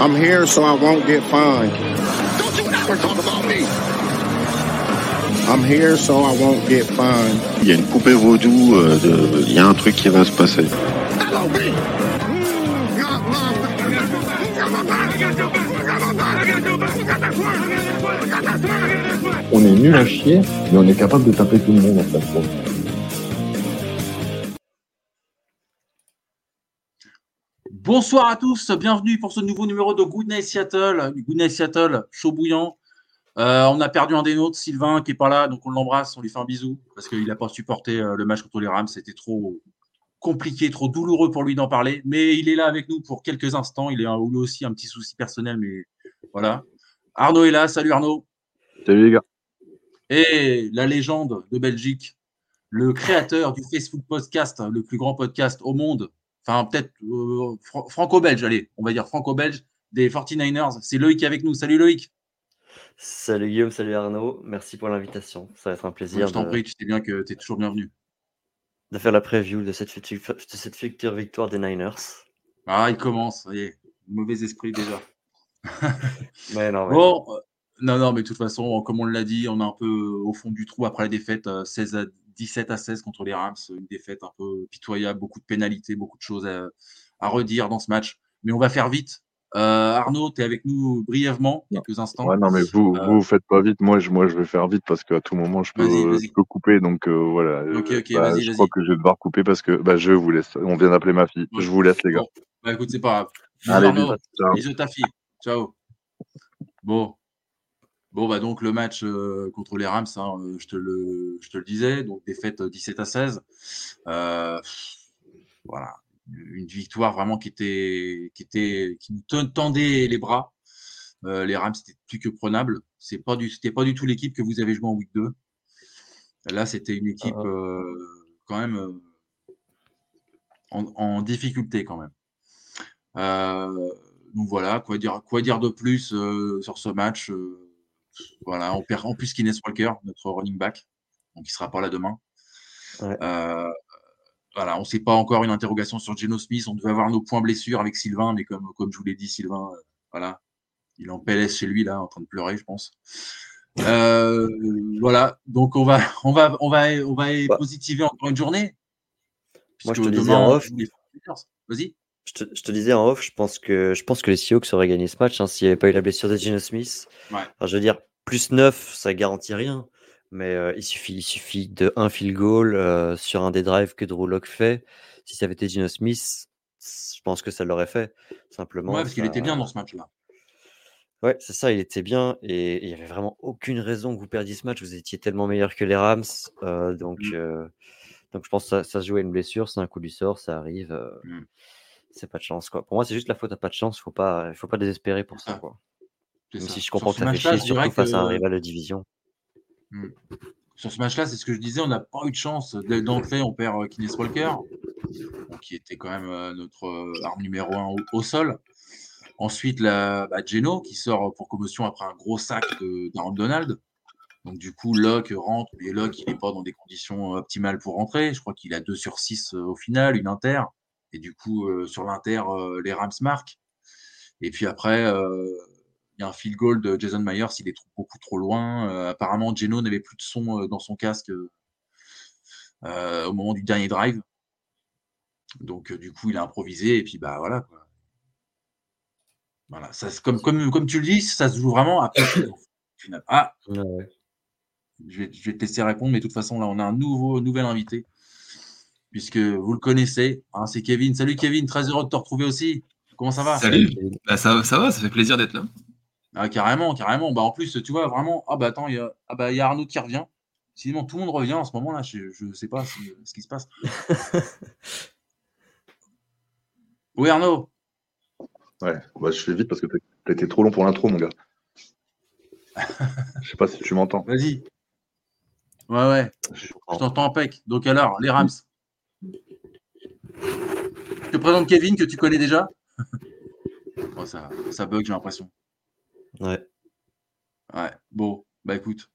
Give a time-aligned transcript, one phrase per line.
[0.00, 1.72] I'm here so I won't get fined.
[2.38, 3.66] Don't you ever talk about me.
[5.52, 7.40] I'm here so I won't get fined.
[7.62, 10.24] Il y a une poupée vaudou, euh, de- il y a un truc qui va
[10.24, 10.66] se passer.
[19.52, 20.40] On est nul à chier,
[20.72, 22.77] mais on est capable de taper tout le monde en fait.
[27.80, 31.12] Bonsoir à tous, bienvenue pour ce nouveau numéro de Good Night Seattle.
[31.16, 32.76] Good Night Seattle, chaud bouillant.
[33.38, 36.16] Euh, on a perdu un des nôtres, Sylvain, qui est pas là, donc on l'embrasse,
[36.16, 38.66] on lui fait un bisou parce qu'il n'a pas supporté euh, le match contre les
[38.66, 38.88] Rams.
[38.88, 39.60] C'était trop
[40.18, 42.02] compliqué, trop douloureux pour lui d'en parler.
[42.04, 43.90] Mais il est là avec nous pour quelques instants.
[43.90, 45.84] Il a eu aussi un petit souci personnel, mais
[46.32, 46.64] voilà.
[47.14, 47.68] Arnaud est là.
[47.68, 48.26] Salut Arnaud.
[48.84, 49.24] Salut les gars.
[50.10, 52.16] Et la légende de Belgique,
[52.70, 56.10] le créateur du Facebook Podcast, le plus grand podcast au monde,
[56.46, 60.78] enfin peut-être euh, fran- franco-belge, allez, on va dire franco-belge, des 49ers.
[60.82, 61.54] C'est Loïc avec nous.
[61.54, 62.12] Salut Loïc.
[62.96, 65.48] Salut Guillaume, salut Arnaud, merci pour l'invitation.
[65.54, 67.36] Ça va être un plaisir je t'en de, prie, tu sais bien que tu es
[67.36, 67.90] toujours bienvenu.
[68.90, 71.94] de faire la preview de cette, future, de cette future victoire des Niners.
[72.66, 73.78] Ah, il commence, ça y est,
[74.08, 75.00] mauvais esprit déjà.
[76.54, 77.40] Mais non, mais Bon, euh,
[77.80, 80.32] non, non, mais de toute façon, comme on l'a dit, on est un peu au
[80.32, 82.04] fond du trou après la défaite euh, 16 à
[82.38, 83.54] 17 à 16 contre les Rams.
[83.70, 86.66] Une défaite un peu pitoyable, beaucoup de pénalités, beaucoup de choses à,
[87.20, 88.18] à redire dans ce match.
[88.44, 89.20] Mais on va faire vite.
[89.56, 92.26] Euh, Arnaud, tu es avec nous brièvement, quelques instants.
[92.26, 93.80] Ouais, non, mais vous, Euh, vous faites pas vite.
[93.80, 96.26] Moi, je, moi, je vais faire vite parce qu'à tout moment, je peux, Vas-y, vas-y.
[96.26, 96.80] je peux couper.
[96.80, 97.62] Donc, euh, voilà.
[97.78, 99.96] Ok, Euh, ok, bah, vas-y, je crois que je vais devoir couper parce que bah,
[99.96, 100.54] je vous laisse.
[100.56, 101.48] On vient d'appeler ma fille.
[101.52, 101.62] Ouais.
[101.62, 102.20] Je vous laisse, les gars.
[102.20, 102.28] Bon,
[102.62, 103.30] bah écoute, c'est pas
[103.66, 103.74] grave.
[103.76, 104.14] Allez, Arnaud.
[104.54, 105.04] Bisous ta fille.
[105.42, 105.74] Ciao.
[106.82, 107.14] Bon.
[108.12, 111.50] Bon, bah donc le match euh, contre les Rams, hein, euh, je, te le, je
[111.50, 113.42] te le disais, donc défaite euh, 17 à 16.
[114.06, 114.60] Euh,
[115.64, 115.94] voilà.
[116.30, 120.52] Une victoire vraiment qui était qui était qui nous ten- tendait les bras.
[121.24, 122.80] Euh, les Rams c'était plus que prenable.
[122.98, 125.30] C'est pas du c'était pas du tout l'équipe que vous avez joué en week 2.
[126.50, 127.46] Là, c'était une équipe Ah.
[127.46, 127.94] euh,
[128.46, 128.92] quand même euh,
[130.70, 132.10] en, en difficulté quand même.
[133.16, 133.88] Euh,
[134.34, 137.67] donc voilà, quoi dire, quoi dire de plus euh, sur ce match euh,
[138.46, 140.86] Voilà, on perd en plus Kines Walker, notre running back,
[141.36, 142.18] donc il sera pas là demain.
[143.00, 143.16] Ouais.
[143.22, 143.70] Euh,
[144.54, 146.66] voilà, on ne sait pas encore une interrogation sur Geno Smith.
[146.66, 149.28] On devait avoir nos points blessures avec Sylvain, mais comme, comme je vous l'ai dit,
[149.28, 149.80] Sylvain, euh,
[150.10, 150.40] voilà,
[150.98, 152.90] il est en PLS chez lui là, en train de pleurer, je pense.
[153.80, 154.48] Euh,
[155.00, 158.74] voilà, donc on va, on va, on va, on va positiver encore une journée.
[159.84, 160.68] Moi, je te disais en off.
[160.70, 161.44] les 49ers.
[161.68, 161.94] Vas-y.
[162.24, 164.72] je, te, je te disais en off, je pense que, je pense que les Seahawks
[164.72, 167.06] auraient gagné ce match hein, s'il n'y avait pas eu la blessure de Geno Smith.
[167.30, 167.36] Ouais.
[167.38, 169.86] Enfin, je veux dire, plus 9, ça garantit rien.
[170.30, 173.94] Mais euh, il, suffit, il suffit de un field goal euh, sur un des drives
[173.94, 174.84] que Drew Lock fait.
[175.24, 176.48] Si ça avait été Geno Smith,
[176.80, 178.14] je pense que ça l'aurait fait.
[178.50, 178.92] Simplement.
[178.92, 180.08] Ouais, parce qu'il était bien dans ce match-là.
[181.22, 184.28] Ouais, c'est ça, il était bien et il y avait vraiment aucune raison que vous
[184.28, 184.80] perdiez ce match.
[184.82, 186.22] Vous étiez tellement meilleur que les Rams.
[186.62, 187.34] euh, donc, Mm.
[187.34, 187.68] euh,
[188.32, 189.68] donc, je pense que ça, ça se jouait à une blessure.
[189.68, 190.92] C'est un coup du sort, ça arrive.
[190.92, 191.40] euh, Mm.
[192.10, 192.70] C'est pas de chance.
[192.70, 192.84] Quoi.
[192.86, 193.98] Pour moi, c'est juste la faute à pas de chance.
[194.00, 195.52] Faut pas, faut pas désespérer pour ça.
[195.54, 195.58] ça.
[195.58, 195.76] Quoi.
[196.52, 196.74] C'est Même ça.
[196.74, 198.52] si je Sur comprends ce que ça fait chier, surtout face à un que- rival
[198.52, 199.04] de division.
[200.76, 202.76] Sur ce match-là, c'est ce que je disais, on n'a pas eu de chance.
[202.88, 204.52] Dès- D'entrée, on perd euh, Kines Walker,
[205.60, 208.58] qui était quand même euh, notre euh, arme numéro un au, au sol.
[209.38, 212.64] Ensuite, la, bah, Geno, qui sort pour commotion après un gros sac
[213.14, 213.78] d'Aaron Donald.
[214.44, 217.94] Donc, du coup, Locke rentre, mais Locke, il n'est pas dans des conditions optimales pour
[217.96, 218.32] rentrer.
[218.32, 220.62] Je crois qu'il a 2 sur 6 au final, une inter.
[221.12, 223.58] Et du coup, euh, sur l'inter, euh, les Rams marquent.
[224.40, 225.46] Et puis après, euh,
[226.18, 228.90] il y a un field goal de Jason Myers, il est trop- beaucoup trop loin.
[228.90, 231.30] Euh, apparemment, Geno n'avait plus de son euh, dans son casque
[232.84, 234.20] euh, au moment du dernier drive.
[235.60, 237.60] Donc, euh, du coup, il a improvisé et puis bah voilà.
[237.60, 237.86] quoi.
[239.68, 242.10] Voilà, ça, comme, comme, comme tu le dis, ça se joue vraiment
[242.96, 243.22] final.
[243.28, 244.10] Ah, ouais.
[245.06, 246.92] je vais, je vais te laisser répondre, mais de toute façon, là, on a un
[246.92, 248.06] nouveau, nouvel invité,
[249.10, 251.14] puisque vous le connaissez, hein, c'est Kevin.
[251.14, 252.82] Salut Kevin, très heureux de te retrouver aussi.
[253.16, 253.58] Comment ça va?
[253.58, 253.88] Salut.
[254.26, 255.64] Bah, ça, ça va, ça fait plaisir d'être là.
[256.40, 257.32] Ah, carrément, carrément.
[257.32, 259.56] Bah, en plus, tu vois, vraiment, ah bah attends, il y a, ah bah, il
[259.56, 260.24] y a Arnaud qui revient.
[260.76, 262.02] Sinon, tout le monde revient en ce moment-là.
[262.02, 263.66] Je ne sais pas ce, ce qui se passe.
[267.16, 267.68] oui, Arnaud.
[268.80, 271.16] Ouais, bah, je fais vite parce que t'as t'as été trop long pour l'intro, mon
[271.16, 271.28] gars.
[273.42, 274.22] Je sais pas si tu m'entends.
[274.22, 274.62] Vas-y.
[275.88, 276.30] Ouais, ouais.
[276.54, 277.64] Je t'entends impec.
[277.66, 278.48] Donc alors, les Rams.
[279.22, 279.30] Je
[281.32, 282.68] te présente Kevin que tu connais déjà.
[284.16, 285.48] Oh, ça, ça bug, j'ai l'impression.
[286.40, 286.66] Ouais.
[287.74, 287.90] Ouais.
[288.10, 289.10] Bon, bah écoute.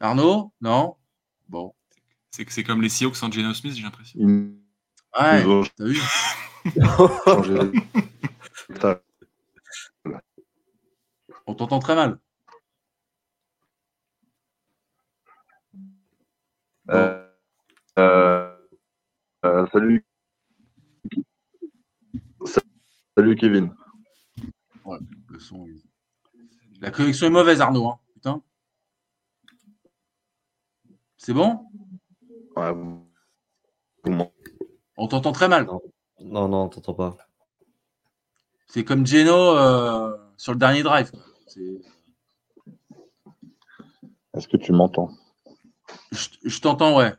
[0.00, 0.96] Arnaud Non?
[1.48, 1.74] Bon.
[2.30, 4.20] C'est c'est comme les Seahawks sans Geno Smith, j'ai l'impression.
[4.20, 5.44] Ouais,
[5.76, 6.00] t'as vu?
[11.46, 12.18] On t'entend très mal.
[16.90, 17.28] euh,
[17.98, 18.56] euh,
[19.44, 20.04] euh, salut.
[23.16, 23.74] Salut Kevin.
[24.90, 24.98] Ouais,
[25.28, 25.66] le son.
[26.80, 27.88] La connexion est mauvaise, Arnaud.
[27.88, 27.98] hein.
[28.14, 28.42] Putain.
[31.16, 31.66] C'est bon?
[32.56, 32.72] Ouais,
[34.96, 35.66] On t'entend très mal.
[36.20, 37.16] Non, non, t'entends pas.
[38.66, 41.10] C'est comme Geno euh, sur le dernier drive.
[44.34, 45.10] Est-ce que tu m'entends?
[46.12, 47.12] Je, je t'entends, ouais.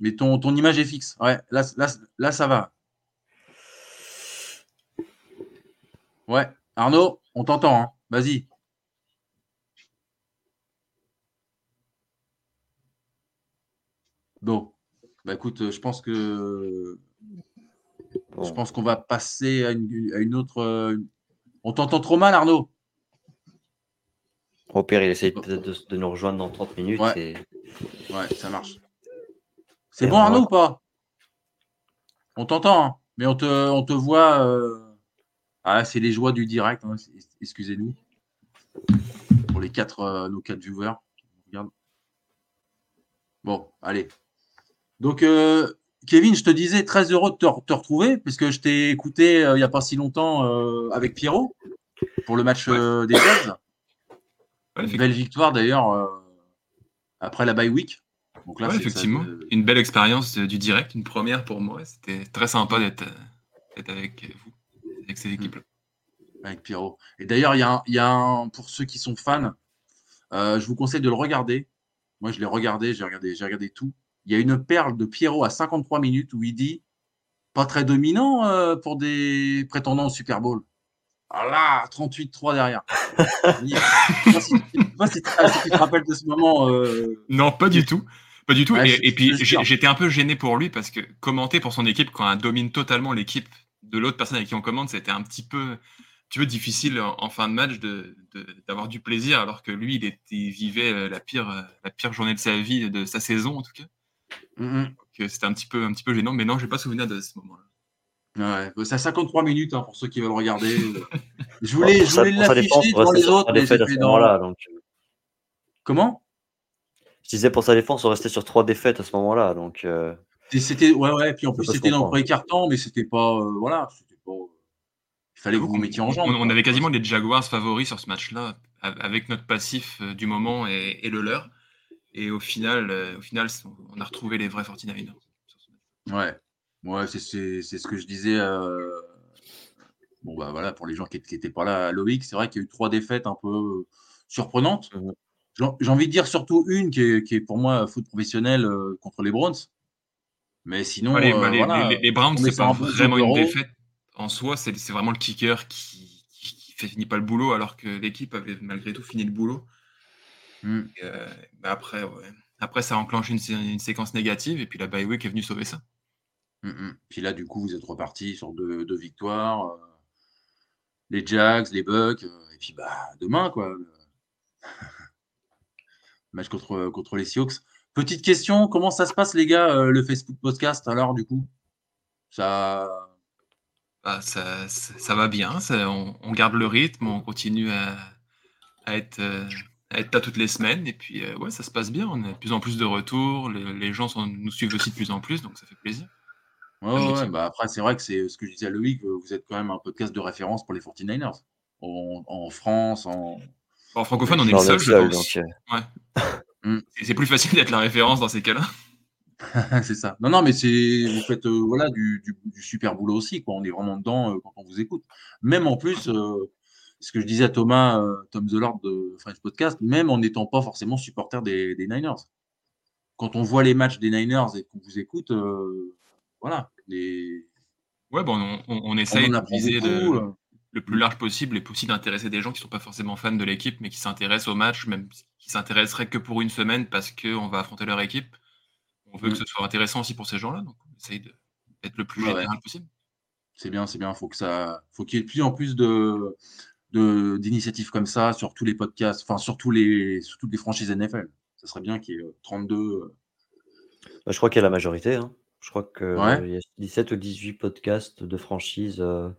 [0.00, 1.16] Mais ton, ton image est fixe.
[1.20, 1.86] Ouais, là, là,
[2.18, 2.72] là, ça va.
[6.26, 6.48] Ouais.
[6.76, 7.80] Arnaud, on t'entend.
[7.80, 7.90] hein.
[8.10, 8.46] Vas-y.
[14.42, 14.72] Bon.
[15.24, 16.98] Bah écoute, euh, je pense que
[18.42, 20.58] je pense qu'on va passer à une, à une autre.
[20.58, 20.96] euh,
[21.62, 22.68] On t'entend trop mal, Arnaud.
[24.68, 27.00] Au pire, il essaye peut-être de, de nous rejoindre dans 30 minutes.
[27.00, 27.18] Ouais.
[27.18, 27.34] Et...
[28.12, 28.76] Ouais, ça marche.
[29.90, 30.82] C'est bon, on Arnaud, ou pas?
[32.36, 34.40] On t'entend, hein, mais on te, on te voit.
[34.44, 34.83] euh,
[35.64, 36.84] Ah, c'est les joies du direct.
[36.84, 36.96] hein,
[37.40, 37.94] Excusez-nous.
[39.48, 40.92] Pour les quatre, euh, nos quatre viewers.
[41.46, 41.68] Regarde.
[43.44, 44.08] Bon, allez.
[45.00, 45.72] Donc, euh,
[46.06, 49.44] Kevin, je te disais très heureux de te, re- te retrouver, puisque je t'ai écouté
[49.44, 50.42] euh, il n'y a pas si longtemps
[50.92, 51.54] avec Pierrot
[52.26, 53.54] pour le match des Jazz.
[54.76, 56.10] Ouais, Une belle victoire d'ailleurs
[57.20, 58.02] après la bye week.
[58.46, 59.24] Donc là, Ouais, c'est- ça- effectivement.
[59.50, 61.84] Une belle expérience du direct, une première pour moi.
[61.84, 63.04] C'était très sympa d'être
[63.88, 64.52] avec vous,
[65.04, 65.62] avec ces équipes-là.
[66.44, 66.98] avec Pierrot.
[67.18, 69.52] Et d'ailleurs, il y a, un, il y a un- pour ceux qui sont fans,
[70.32, 71.68] euh, je vous conseille de le regarder.
[72.20, 73.92] Moi, je l'ai regardé, j'ai regardé, j'ai regardé tout.
[74.26, 76.82] Il y a une perle de Pierrot à 53 minutes où il dit
[77.54, 80.60] pas très dominant euh, pour des prétendants au Super Bowl.
[81.30, 82.82] Ah là, 38-3 derrière.
[83.62, 84.58] Je sais
[84.98, 86.68] pas si- tu te rappelles de ce moment.
[86.68, 88.04] euh, Non, pas du tout.
[88.46, 88.74] Pas du tout.
[88.74, 91.86] Ouais, et, et puis, j'étais un peu gêné pour lui parce que commenter pour son
[91.86, 93.48] équipe quand elle domine totalement l'équipe
[93.94, 95.76] de l'autre personne avec qui on commande, c'était un petit peu,
[96.28, 99.70] petit peu difficile en, en fin de match de- de- d'avoir du plaisir alors que
[99.72, 102.90] lui, il, était, il vivait euh, la pire, euh, la pire journée de sa vie,
[102.90, 103.84] de sa saison en tout cas.
[105.20, 107.20] euh, C'était un petit peu, un petit peu gênant, mais non, j'ai pas souvenir de
[107.20, 107.62] ce moment-là.
[108.36, 110.76] Ouais, c'est à 53 minutes hein, pour ceux qui veulent regarder.
[111.62, 112.32] Je voulais, je voulais
[112.64, 114.38] l'afficher devant les autres, mais j'ai dans- moment-là.
[114.38, 114.56] Donc...
[115.84, 116.22] Comment?
[117.22, 119.54] Je disais pour sa défense, on restait sur trois défaites à ce moment-là.
[119.54, 120.14] Donc, euh,
[120.50, 123.52] C'était ouais ouais puis en plus c'était dans le premier carton mais c'était pas euh,
[123.58, 124.32] voilà c'était pas
[125.36, 126.30] il fallait que vous vous mettiez en on, jambe.
[126.38, 130.26] on avait quasiment les Jaguars favoris sur ce match-là, av- avec notre passif euh, du
[130.26, 131.50] moment et, et le leur.
[132.12, 133.48] Et au final, euh, au final,
[133.94, 135.12] on a retrouvé les vrais 49ers.
[135.46, 135.70] sur ce
[136.12, 136.34] match.
[136.84, 138.88] Ouais ouais c'est c'est c'est ce que je disais euh,
[140.22, 142.60] bon bah voilà pour les gens qui n'étaient pas là à Loïc c'est vrai qu'il
[142.60, 143.86] y a eu trois défaites un peu euh,
[144.28, 144.90] surprenantes.
[145.58, 148.64] J'ai j'ai envie de dire surtout une qui est, qui est pour moi foot professionnel
[148.64, 149.54] euh, contre les Browns.
[150.64, 153.68] Mais sinon euh, bah, les- voilà, les- les Browns, c'est pas vraiment une défaite
[154.16, 157.52] en soi, c'est c'est vraiment le kicker qui, qui, qui fait, finit pas le boulot,
[157.52, 159.66] alors que l'équipe avait malgré tout fini le boulot.
[160.62, 160.82] Hmm.
[160.96, 161.28] Et, euh,
[161.60, 162.30] bah après, ouais.
[162.58, 165.42] après, ça a enclenché une, une séquence négative, et puis la bye week est venue
[165.42, 165.82] sauver ça.
[166.62, 166.98] Mm, mm.
[167.10, 169.66] Puis là, du coup, vous êtes reparti sur deux, deux victoires.
[169.68, 169.76] euh,
[171.10, 172.22] les Jags, les Bucks.
[172.24, 173.68] euh, et puis, bah, demain, quoi.
[173.68, 173.86] le
[176.32, 177.52] Match contre, contre les Seahawks.
[177.94, 181.46] Petite question, comment ça se passe, les gars, euh, le Facebook Podcast, alors, du coup?
[182.30, 182.88] Ça.
[184.02, 187.96] Bah, ça, ça, ça va bien, ça- on, on garde le rythme, on continue à,
[188.84, 189.46] à être, euh,
[189.90, 192.22] à être là toutes les semaines, et puis euh, ouais, ça se passe bien, on
[192.24, 194.94] a de plus en plus de retours, les, les gens sont- nous suivent aussi de
[194.94, 196.06] plus en plus, donc ça fait plaisir.
[196.82, 199.32] Ouais, ouais, bah, après, c'est vrai que c'est ce que je disais à Loïc, vous
[199.32, 201.40] êtes quand même un podcast de référence pour les 49ers.
[201.80, 203.38] En, en France, en.
[203.94, 205.34] En francophone, on est le seul, je pense.
[205.34, 205.44] donc,
[205.76, 205.80] euh,
[206.64, 206.78] Mm.
[207.02, 208.62] C'est plus facile d'être la référence dans ces cas-là.
[209.82, 210.16] c'est ça.
[210.20, 213.42] Non, non, mais c'est vous faites euh, voilà du, du- du super boulot aussi.
[213.42, 213.54] Quoi.
[213.54, 215.04] On est vraiment dedans euh, quand on vous écoute.
[215.42, 216.50] Même en plus, euh,
[217.00, 220.46] ce que je disais à Thomas, Tom The Lord de French Podcast, même en n'étant
[220.46, 222.14] pas forcément supporter des, des Niners.
[223.16, 225.30] Quand on voit les matchs des Niners et qu'on vous écoute,
[226.40, 226.70] voilà.
[226.88, 227.46] Les...
[228.10, 230.32] Ouais, bon, on, on, on essaye de viser le.
[230.74, 233.32] Le plus large possible et aussi d'intéresser des gens qui ne sont pas forcément fans
[233.32, 237.12] de l'équipe, mais qui s'intéressent au match, même qui s'intéresseraient que pour une semaine parce
[237.12, 238.34] qu'on va affronter leur équipe.
[239.12, 239.32] On veut Mm.
[239.32, 242.28] que ce soit intéressant aussi pour ces gens-là, donc on essaye d'être le plus Ouais,
[242.32, 242.40] ouais.
[242.40, 242.86] général possible.
[243.54, 244.12] C'est bien, c'est bien.
[244.14, 246.36] Faut que ça, faut qu'il y ait de plus en plus de
[246.92, 250.58] de- d'initiatives comme ça sur tous les podcasts, enfin sur tous les sur toutes les
[250.58, 251.28] franchises NFL.
[251.56, 252.76] Ça serait bien qu'il y ait euh, 32.
[252.76, 253.14] euh,
[254.26, 255.14] Bah, je crois qu'il y a la majorité.
[255.16, 255.32] hein.
[255.60, 256.50] Je crois qu'il Ouais.
[256.50, 259.30] y a 17 ou 18 podcasts de franchise euh,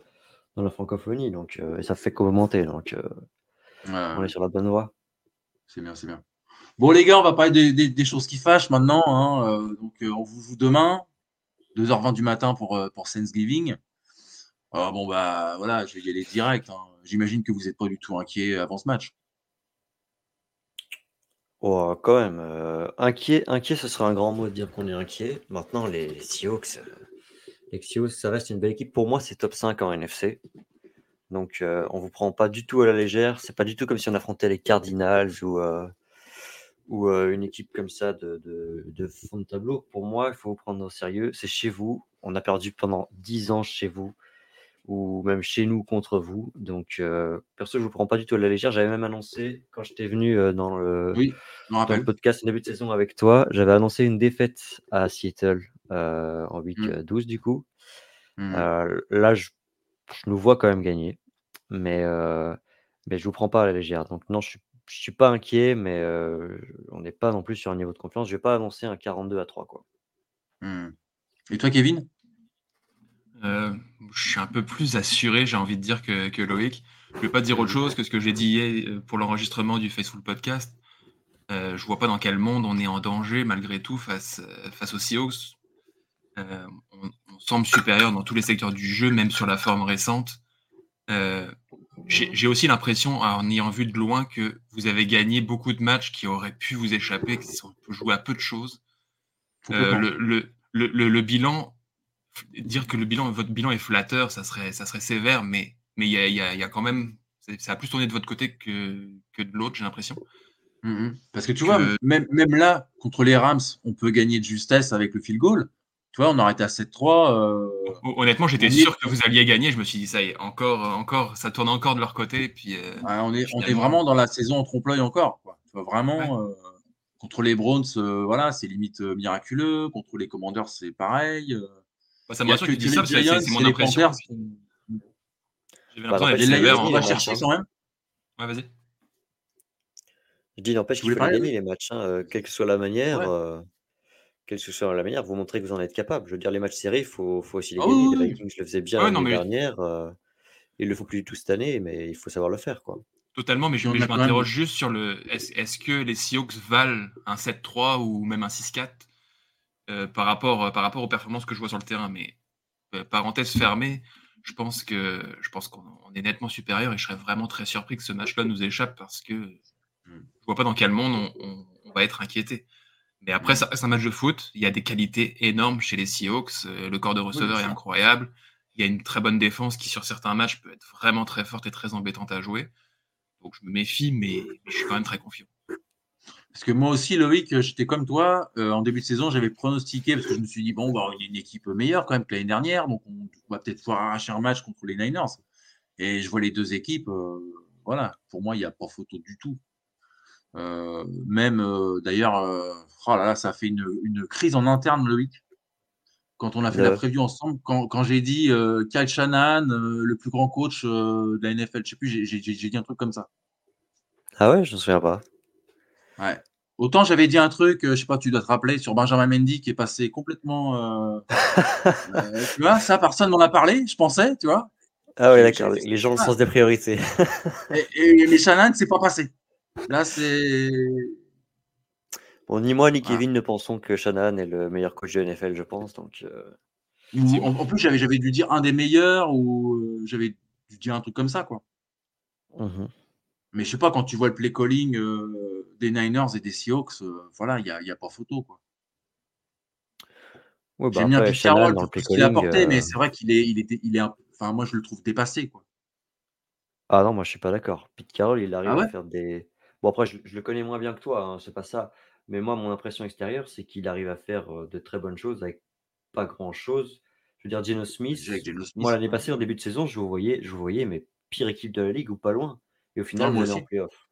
[0.56, 1.32] dans la francophonie.
[1.32, 2.64] Donc, euh, et ça fait qu'augmenter.
[2.64, 3.02] Donc, euh,
[4.18, 4.94] on est sur la bonne voie.
[5.68, 6.24] c'est bien, c'est bien.
[6.78, 9.04] Bon les gars, on va parler des, des- des choses qui fâchent maintenant.
[9.08, 9.48] hein.
[9.50, 11.02] Euh, donc on vous joue demain,
[11.78, 13.76] 2h20 du matin pour pour Thanksgiving.
[14.72, 16.70] Ah, bon bah voilà, je vais y aller direct.
[16.70, 16.78] hein.
[17.04, 19.14] J'imagine que vous n'êtes pas du tout inquiet avant ce match.
[21.62, 22.40] Oh, quand même.
[22.40, 25.42] euh, inquiet, inquiet, ce serait un grand mot de dire qu'on est inquiet.
[25.50, 27.06] Maintenant, les Seahawks, euh,
[27.82, 28.94] Seahawks, ça reste une belle équipe.
[28.94, 30.40] Pour moi, c'est top 5 en NFC.
[31.32, 33.40] Donc, euh, on vous prend pas du tout à la légère.
[33.40, 35.88] C'est pas du tout comme si on affrontait les Cardinals ou, euh,
[36.88, 39.86] ou euh, une équipe comme ça de, de, de fond de tableau.
[39.92, 41.32] Pour moi, il faut vous prendre au sérieux.
[41.34, 42.06] C'est chez vous.
[42.22, 44.14] On a perdu pendant 10 ans chez vous
[44.88, 46.54] ou même chez nous contre vous.
[46.56, 47.02] Donc,
[47.56, 48.72] perso, je vous prends pas du tout à la légère.
[48.72, 51.34] J'avais même annoncé quand j'étais venu dans le, Oui,
[51.72, 56.60] dans podcast en début de saison avec toi, j'avais annoncé une défaite à Seattle en
[56.62, 56.90] week Mm.
[56.90, 57.66] euh, 12 du coup.
[58.38, 58.56] Mhm.
[58.56, 59.50] Euh, là, je,
[60.14, 61.20] je nous vois quand même gagner,
[61.70, 62.56] mais, euh,
[63.08, 64.06] mais je vous prends pas à la légère.
[64.06, 66.58] Donc non, je suis, je suis pas inquiet, mais euh,
[66.92, 68.28] on n'est pas non plus sur un niveau de confiance.
[68.28, 69.86] Je vais pas annoncer un 42 à 3 quoi.
[70.62, 70.94] Mhm.
[71.52, 72.08] Et toi, Kevin?
[73.44, 73.74] Euh,
[74.14, 76.84] je suis un peu plus assuré, j'ai envie de dire, que, que Loïc.
[77.12, 79.18] Je ne vais pas dire autre chose que ce que j'ai dit hier euh, pour
[79.18, 80.76] l'enregistrement du Faceful Podcast.
[81.52, 84.72] Euh, je vois pas dans quel monde on est en danger malgré tout face, euh,
[84.72, 85.58] face aux Seahawks.
[86.38, 89.84] Euh, on, on semble supérieur dans tous les secteurs du jeu, même sur la forme
[89.84, 90.40] récente.
[91.10, 91.50] Euh,
[92.08, 96.12] j'ai aussi l'impression, en ayant vu de loin, que vous avez gagné beaucoup de matchs
[96.12, 98.82] qui auraient pu vous échapper, qui sont joués à peu de choses.
[99.72, 101.74] Euh, le, le, le, le- le bilan,
[102.58, 106.08] dire que le bilan, votre bilan est flatteur, ça serait, ça serait sévère, mais mais
[106.08, 107.16] il y a, il y, a, y a quand même,
[107.58, 110.18] ça a plus tourné de votre côté que, que de l'autre, j'ai l'impression.
[110.84, 111.18] Mhm.
[111.32, 114.44] Parce que tu Que- vois, même, même là, contre les Rams, on peut gagner de
[114.44, 115.70] justesse avec le field goal.
[116.16, 117.34] Tu vois, on aurait été à 7-3.
[117.38, 117.70] euh,
[118.04, 119.72] Hon- Honnêtement, j'étais sûr que vous alliez gagner.
[119.74, 122.48] Je me suis dit, ça y est, encore, encore, ça tourne encore de leur côté.
[122.48, 125.42] Puis, euh, ouais, on, est, on est finalement- vraiment dans la saison en trompe-l'œil encore.
[125.44, 125.60] Quoi.
[125.66, 126.54] Tu vois, vraiment, euh,
[127.20, 129.90] contre les Browns, euh, voilà, c'est limite euh, miraculeux.
[129.90, 131.54] Contre les Commanders, c'est pareil.
[131.54, 131.68] euh.
[132.30, 134.10] Bah, ça me rassure que tu dis ça, parce que les c'est mon impression.
[135.98, 137.66] J'avais Bah, l'impression d'être sévère on va chercher quand même.
[138.40, 138.70] Ouais, vas-y.
[140.58, 142.66] Je dis, n'empêche qu'il voulais faut les gagner les matchs, hein, euh, quelle que soit
[142.66, 143.20] la manière.
[143.20, 143.26] Ouais.
[143.28, 143.62] euh,
[144.48, 146.28] quelle que soit la manière, vous montrez que vous en êtes capable.
[146.28, 148.08] Je veux dire, les matchs serrés, il faut, faut aussi les Ah gagner.
[148.08, 148.28] oui, Les.
[148.30, 149.80] Vikings le faisaient bien Ouais, non, l'année mais- dernière.
[149.80, 150.12] euh,
[150.80, 152.82] ils le font plus du tout cette année, mais il faut savoir le faire.
[152.84, 152.98] quoi.
[153.34, 155.18] Totalement, mais je, je m'interroge juste sur le.
[155.34, 158.90] Est-ce est-ce que les Seahawks valent un 7-3 ou même un 6-4
[159.90, 162.08] euh, par, rapport, par rapport aux performances que je vois sur le terrain?
[162.10, 162.36] Mais
[162.94, 164.02] euh, parenthèse fermée,
[164.44, 167.66] je pense que je pense qu'on on est nettement supérieur et je serais vraiment très
[167.66, 169.34] surpris que ce match-là nous échappe parce que
[170.06, 170.12] je
[170.46, 172.66] vois pas dans quel monde on, on- on va être inquiété.
[173.26, 174.52] Mais après, ça reste un match de foot.
[174.54, 176.66] Il y a des qualités énormes chez les Seahawks.
[176.66, 178.32] Euh, Le corps de receveur est incroyable.
[178.76, 181.46] Il y a une très bonne défense qui, sur certains matchs, peut être vraiment très
[181.46, 182.70] forte et très embêtante à jouer.
[183.42, 185.46] Donc je me méfie, mais, mais je suis quand même très confiant.
[186.52, 188.52] Parce que moi aussi, Loïc, j'étais comme toi.
[188.58, 191.10] euh, en début de saison, j'avais pronostiqué parce que je me suis dit, bon, bah,
[191.20, 192.88] il y a une équipe meilleure quand même que l'année dernière.
[192.88, 195.38] Donc, on va peut-être pouvoir arracher un match contre les Niners.
[195.98, 197.08] Et je vois les deux équipes.
[197.10, 197.40] euh,
[197.86, 199.58] voilà, pour moi, il n'y a pas photo du tout.
[200.56, 202.72] Euh, même euh, d'ailleurs, euh,
[203.08, 205.44] oh là là, ça a fait une, une crise en interne, Loïc.
[206.38, 210.16] Quand on a fait la preview ensemble, quand, quand j'ai dit euh, Kyle euh, le
[210.18, 213.14] plus grand coach euh, de la NFL, je sais plus, j'ai- dit un truc comme
[213.14, 213.30] ça.
[214.38, 215.22] Ah ouais, je ne me souviens pas.
[216.20, 216.38] Ouais.
[216.78, 219.62] Autant j'avais dit un truc, je sais pas, tu dois te rappeler, sur Benjamin Mendy
[219.62, 221.22] qui est passé complètement.
[222.56, 224.70] tu vois, ça, personne m'en a parlé, je pensais, tu vois.
[225.16, 225.72] Ah ouais, d'accord.
[225.72, 227.00] Les gens ont le sens des priorités.
[227.74, 229.32] Et, et, mais Shannon, c'est pas passé.
[229.90, 230.70] Là, c'est.
[232.48, 233.18] Bon, ni moi ni Voilà.
[233.18, 235.94] Kevin ne pensons que Shanahan est le meilleur coach de NFL, je pense.
[235.94, 236.44] Donc, euh,
[237.14, 240.36] ou- En, en plus, j'avais j'avais dû dire un des meilleurs ou euh, j'avais
[240.70, 241.64] dû dire un truc comme ça, quoi.
[242.58, 242.88] mhm.
[243.54, 246.52] Mais je sais pas, quand tu vois le play calling euh, des Niners et des
[246.52, 247.02] Seahawks,
[247.38, 248.60] voilà, il n'y a, y a pas photo, quoi.
[250.80, 253.30] Ouais, bah J'aime bien Pete Carroll pour ce qu'il a apporté, mais c'est vrai qu'il
[253.30, 255.64] est, il était, il est, enfin, moi, je le trouve dépassé, quoi.
[256.90, 257.90] Ah non, moi je suis pas d'accord.
[257.96, 259.48] Pete Carroll, il arrive Ah à faire des
[259.86, 261.94] bon après je je le connais moins bien que toi, hein, c'est pas ça.
[262.28, 265.62] Mais moi, mon impression extérieure, c'est qu'il arrive à faire, de très bonnes choses avec
[266.14, 267.02] pas grand-chose.
[267.38, 268.40] Je veux dire Geno Smith,
[268.76, 271.48] moi l'année passée en début de saison, je vous voyais je vous voyais mais pire
[271.50, 272.60] équipe de la ligue ou pas loin
[272.96, 274.10] et au final vous allez en playoff.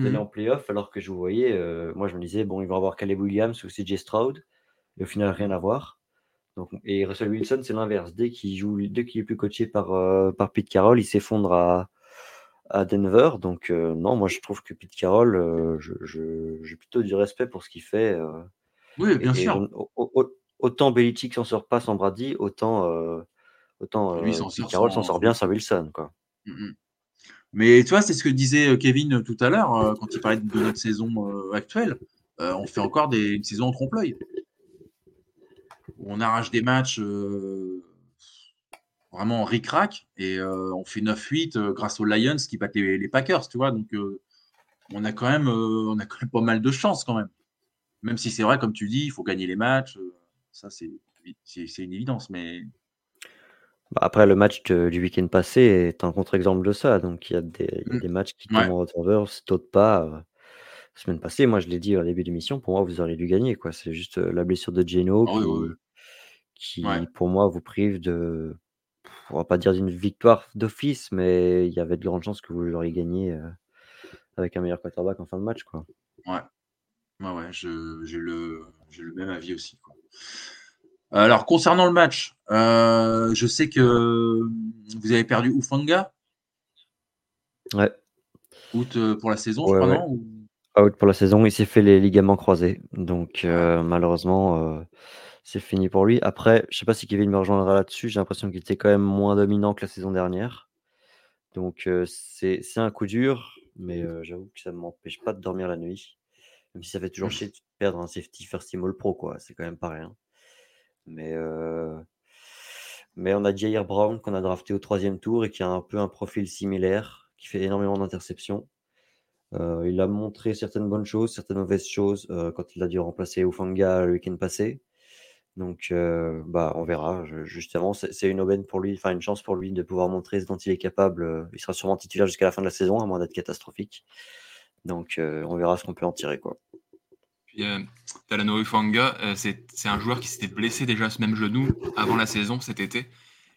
[0.00, 0.18] Vous Mmh allez mh.
[0.18, 1.52] en playoff alors que je vous voyais,
[1.94, 4.44] moi je me disais: «Bon, ils vont avoir Caleb Williams ou CJ Stroud»
[4.98, 5.52] et au final rien Mmh.
[5.52, 6.00] à voir.
[6.56, 8.14] Donc et Russell Wilson, c'est l'inverse.
[8.14, 9.88] Dès qu'il joue dès qu'il est plus coaché par,
[10.36, 11.90] par Pete Carroll, il s'effondre à
[12.70, 13.30] à Denver.
[13.40, 17.62] Donc non, moi je trouve que Pete Carroll, je je j'ai plutôt du respect pour
[17.64, 18.18] ce qu'il fait,
[18.98, 19.68] Oui, bien et sûr.
[19.72, 22.82] au au autant Belichick s'en sort pas sans Brady, autant,
[23.80, 25.90] autant, Lui Pete sort Carroll s'en sort bien sans Wilson.
[25.92, 26.12] Quoi.
[26.46, 26.72] Mmh mh.
[27.54, 30.36] Mais tu vois, c'est ce que disait, Kevin, tout à l'heure, heu, quand il parlait
[30.36, 31.96] de notre saison, actuelle.
[32.38, 34.16] On fait encore des une saison en trompe-l'œil.
[35.98, 37.00] On arrache des matchs,
[39.12, 43.08] vraiment ric-rac et heu, on fait 9-8, heu, grâce aux Lions qui battent les les
[43.08, 43.70] Packers, tu vois?
[43.72, 44.20] Donc heu,
[44.94, 47.30] on a quand même, on a quand même pas mal de chance quand même.
[48.02, 49.98] Même si c'est vrai, comme tu dis, il faut gagner les matchs,
[50.52, 50.90] ça c'est
[51.84, 52.62] une évidence, mais
[53.92, 56.98] Bah, après le match de du week-end passé est un contre-exemple de ça.
[56.98, 58.92] Donc il y a des y a mmh, des matchs qui tombent ouais, en votre
[58.94, 60.24] faveur, d'autres pas,
[60.94, 63.54] semaine passée, moi je l'ai dit au début d'émission, pour moi vous auriez dû gagner,
[63.56, 63.72] quoi.
[63.72, 67.48] C'est juste, la blessure de Geno ah oui, oui, oui, qui ouais, qui pour moi
[67.48, 68.56] vous prive de
[69.30, 72.52] on va pas dire d'une victoire d'office, mais il y avait de grandes chances que
[72.52, 73.42] vous l'auriez gagné, heu,
[74.36, 75.84] avec un meilleur quarterback en fin de match, quoi.
[76.26, 76.40] ouais,
[77.20, 78.66] ouais, ouais, je j'ai le
[78.98, 79.94] le même avis aussi, quoi.
[81.10, 84.42] Alors concernant le match, heu, je sais que,
[85.00, 86.12] vous avez perdu Hufanga,
[87.74, 87.92] Ouais,
[88.74, 89.98] out, heu, pour la saison, je ouais, crois, ouais.
[89.98, 90.06] non?
[90.08, 90.26] Ou?
[90.78, 94.84] Out pour la saison, il s'est fait les ligaments croisés, donc malheureusement, heu,
[95.50, 96.18] c'est fini pour lui.
[96.20, 99.00] Après, je sais pas si Kevin me rejoindra là-dessus, j'ai l'impression qu'il était quand même
[99.00, 100.68] moins dominant que la saison dernière.
[101.54, 105.40] Donc heu, c'est un coup dur, mais heu, j'avoue que ça ne m'empêche pas de
[105.40, 106.18] dormir la nuit.
[106.74, 109.14] Même si ça fait toujours mmh, chier de perdre un safety first team all pro,
[109.14, 110.14] quoi, c'est quand même pas rien.
[111.06, 111.96] Mais heu,
[113.16, 115.80] mais on a Jair Brown qu'on a drafté au troisième tour et qui a un
[115.80, 118.68] peu un profil similaire, qui fait énormément d'interceptions.
[119.54, 124.04] Il a montré certaines bonnes choses, certaines mauvaises choses, quand il a dû remplacer Hufanga
[124.04, 124.82] le week-end passé.
[125.58, 127.24] Donc heu, bah, on verra.
[127.44, 130.46] Justement, c'est une aubaine pour lui, enfin une chance pour lui de pouvoir montrer ce
[130.46, 133.00] dont il est capable, heu, il sera sûrement titulaire jusqu'à la fin de la saison,
[133.00, 134.04] à moins d'être catastrophique.
[134.84, 136.58] Donc heu, on verra ce qu'on peut en tirer, quoi.
[137.46, 137.64] Puis,
[138.30, 142.60] Hufanga, heu, c'est un joueur qui s'était blessé déjà ce même genou avant la saison
[142.60, 143.06] cet été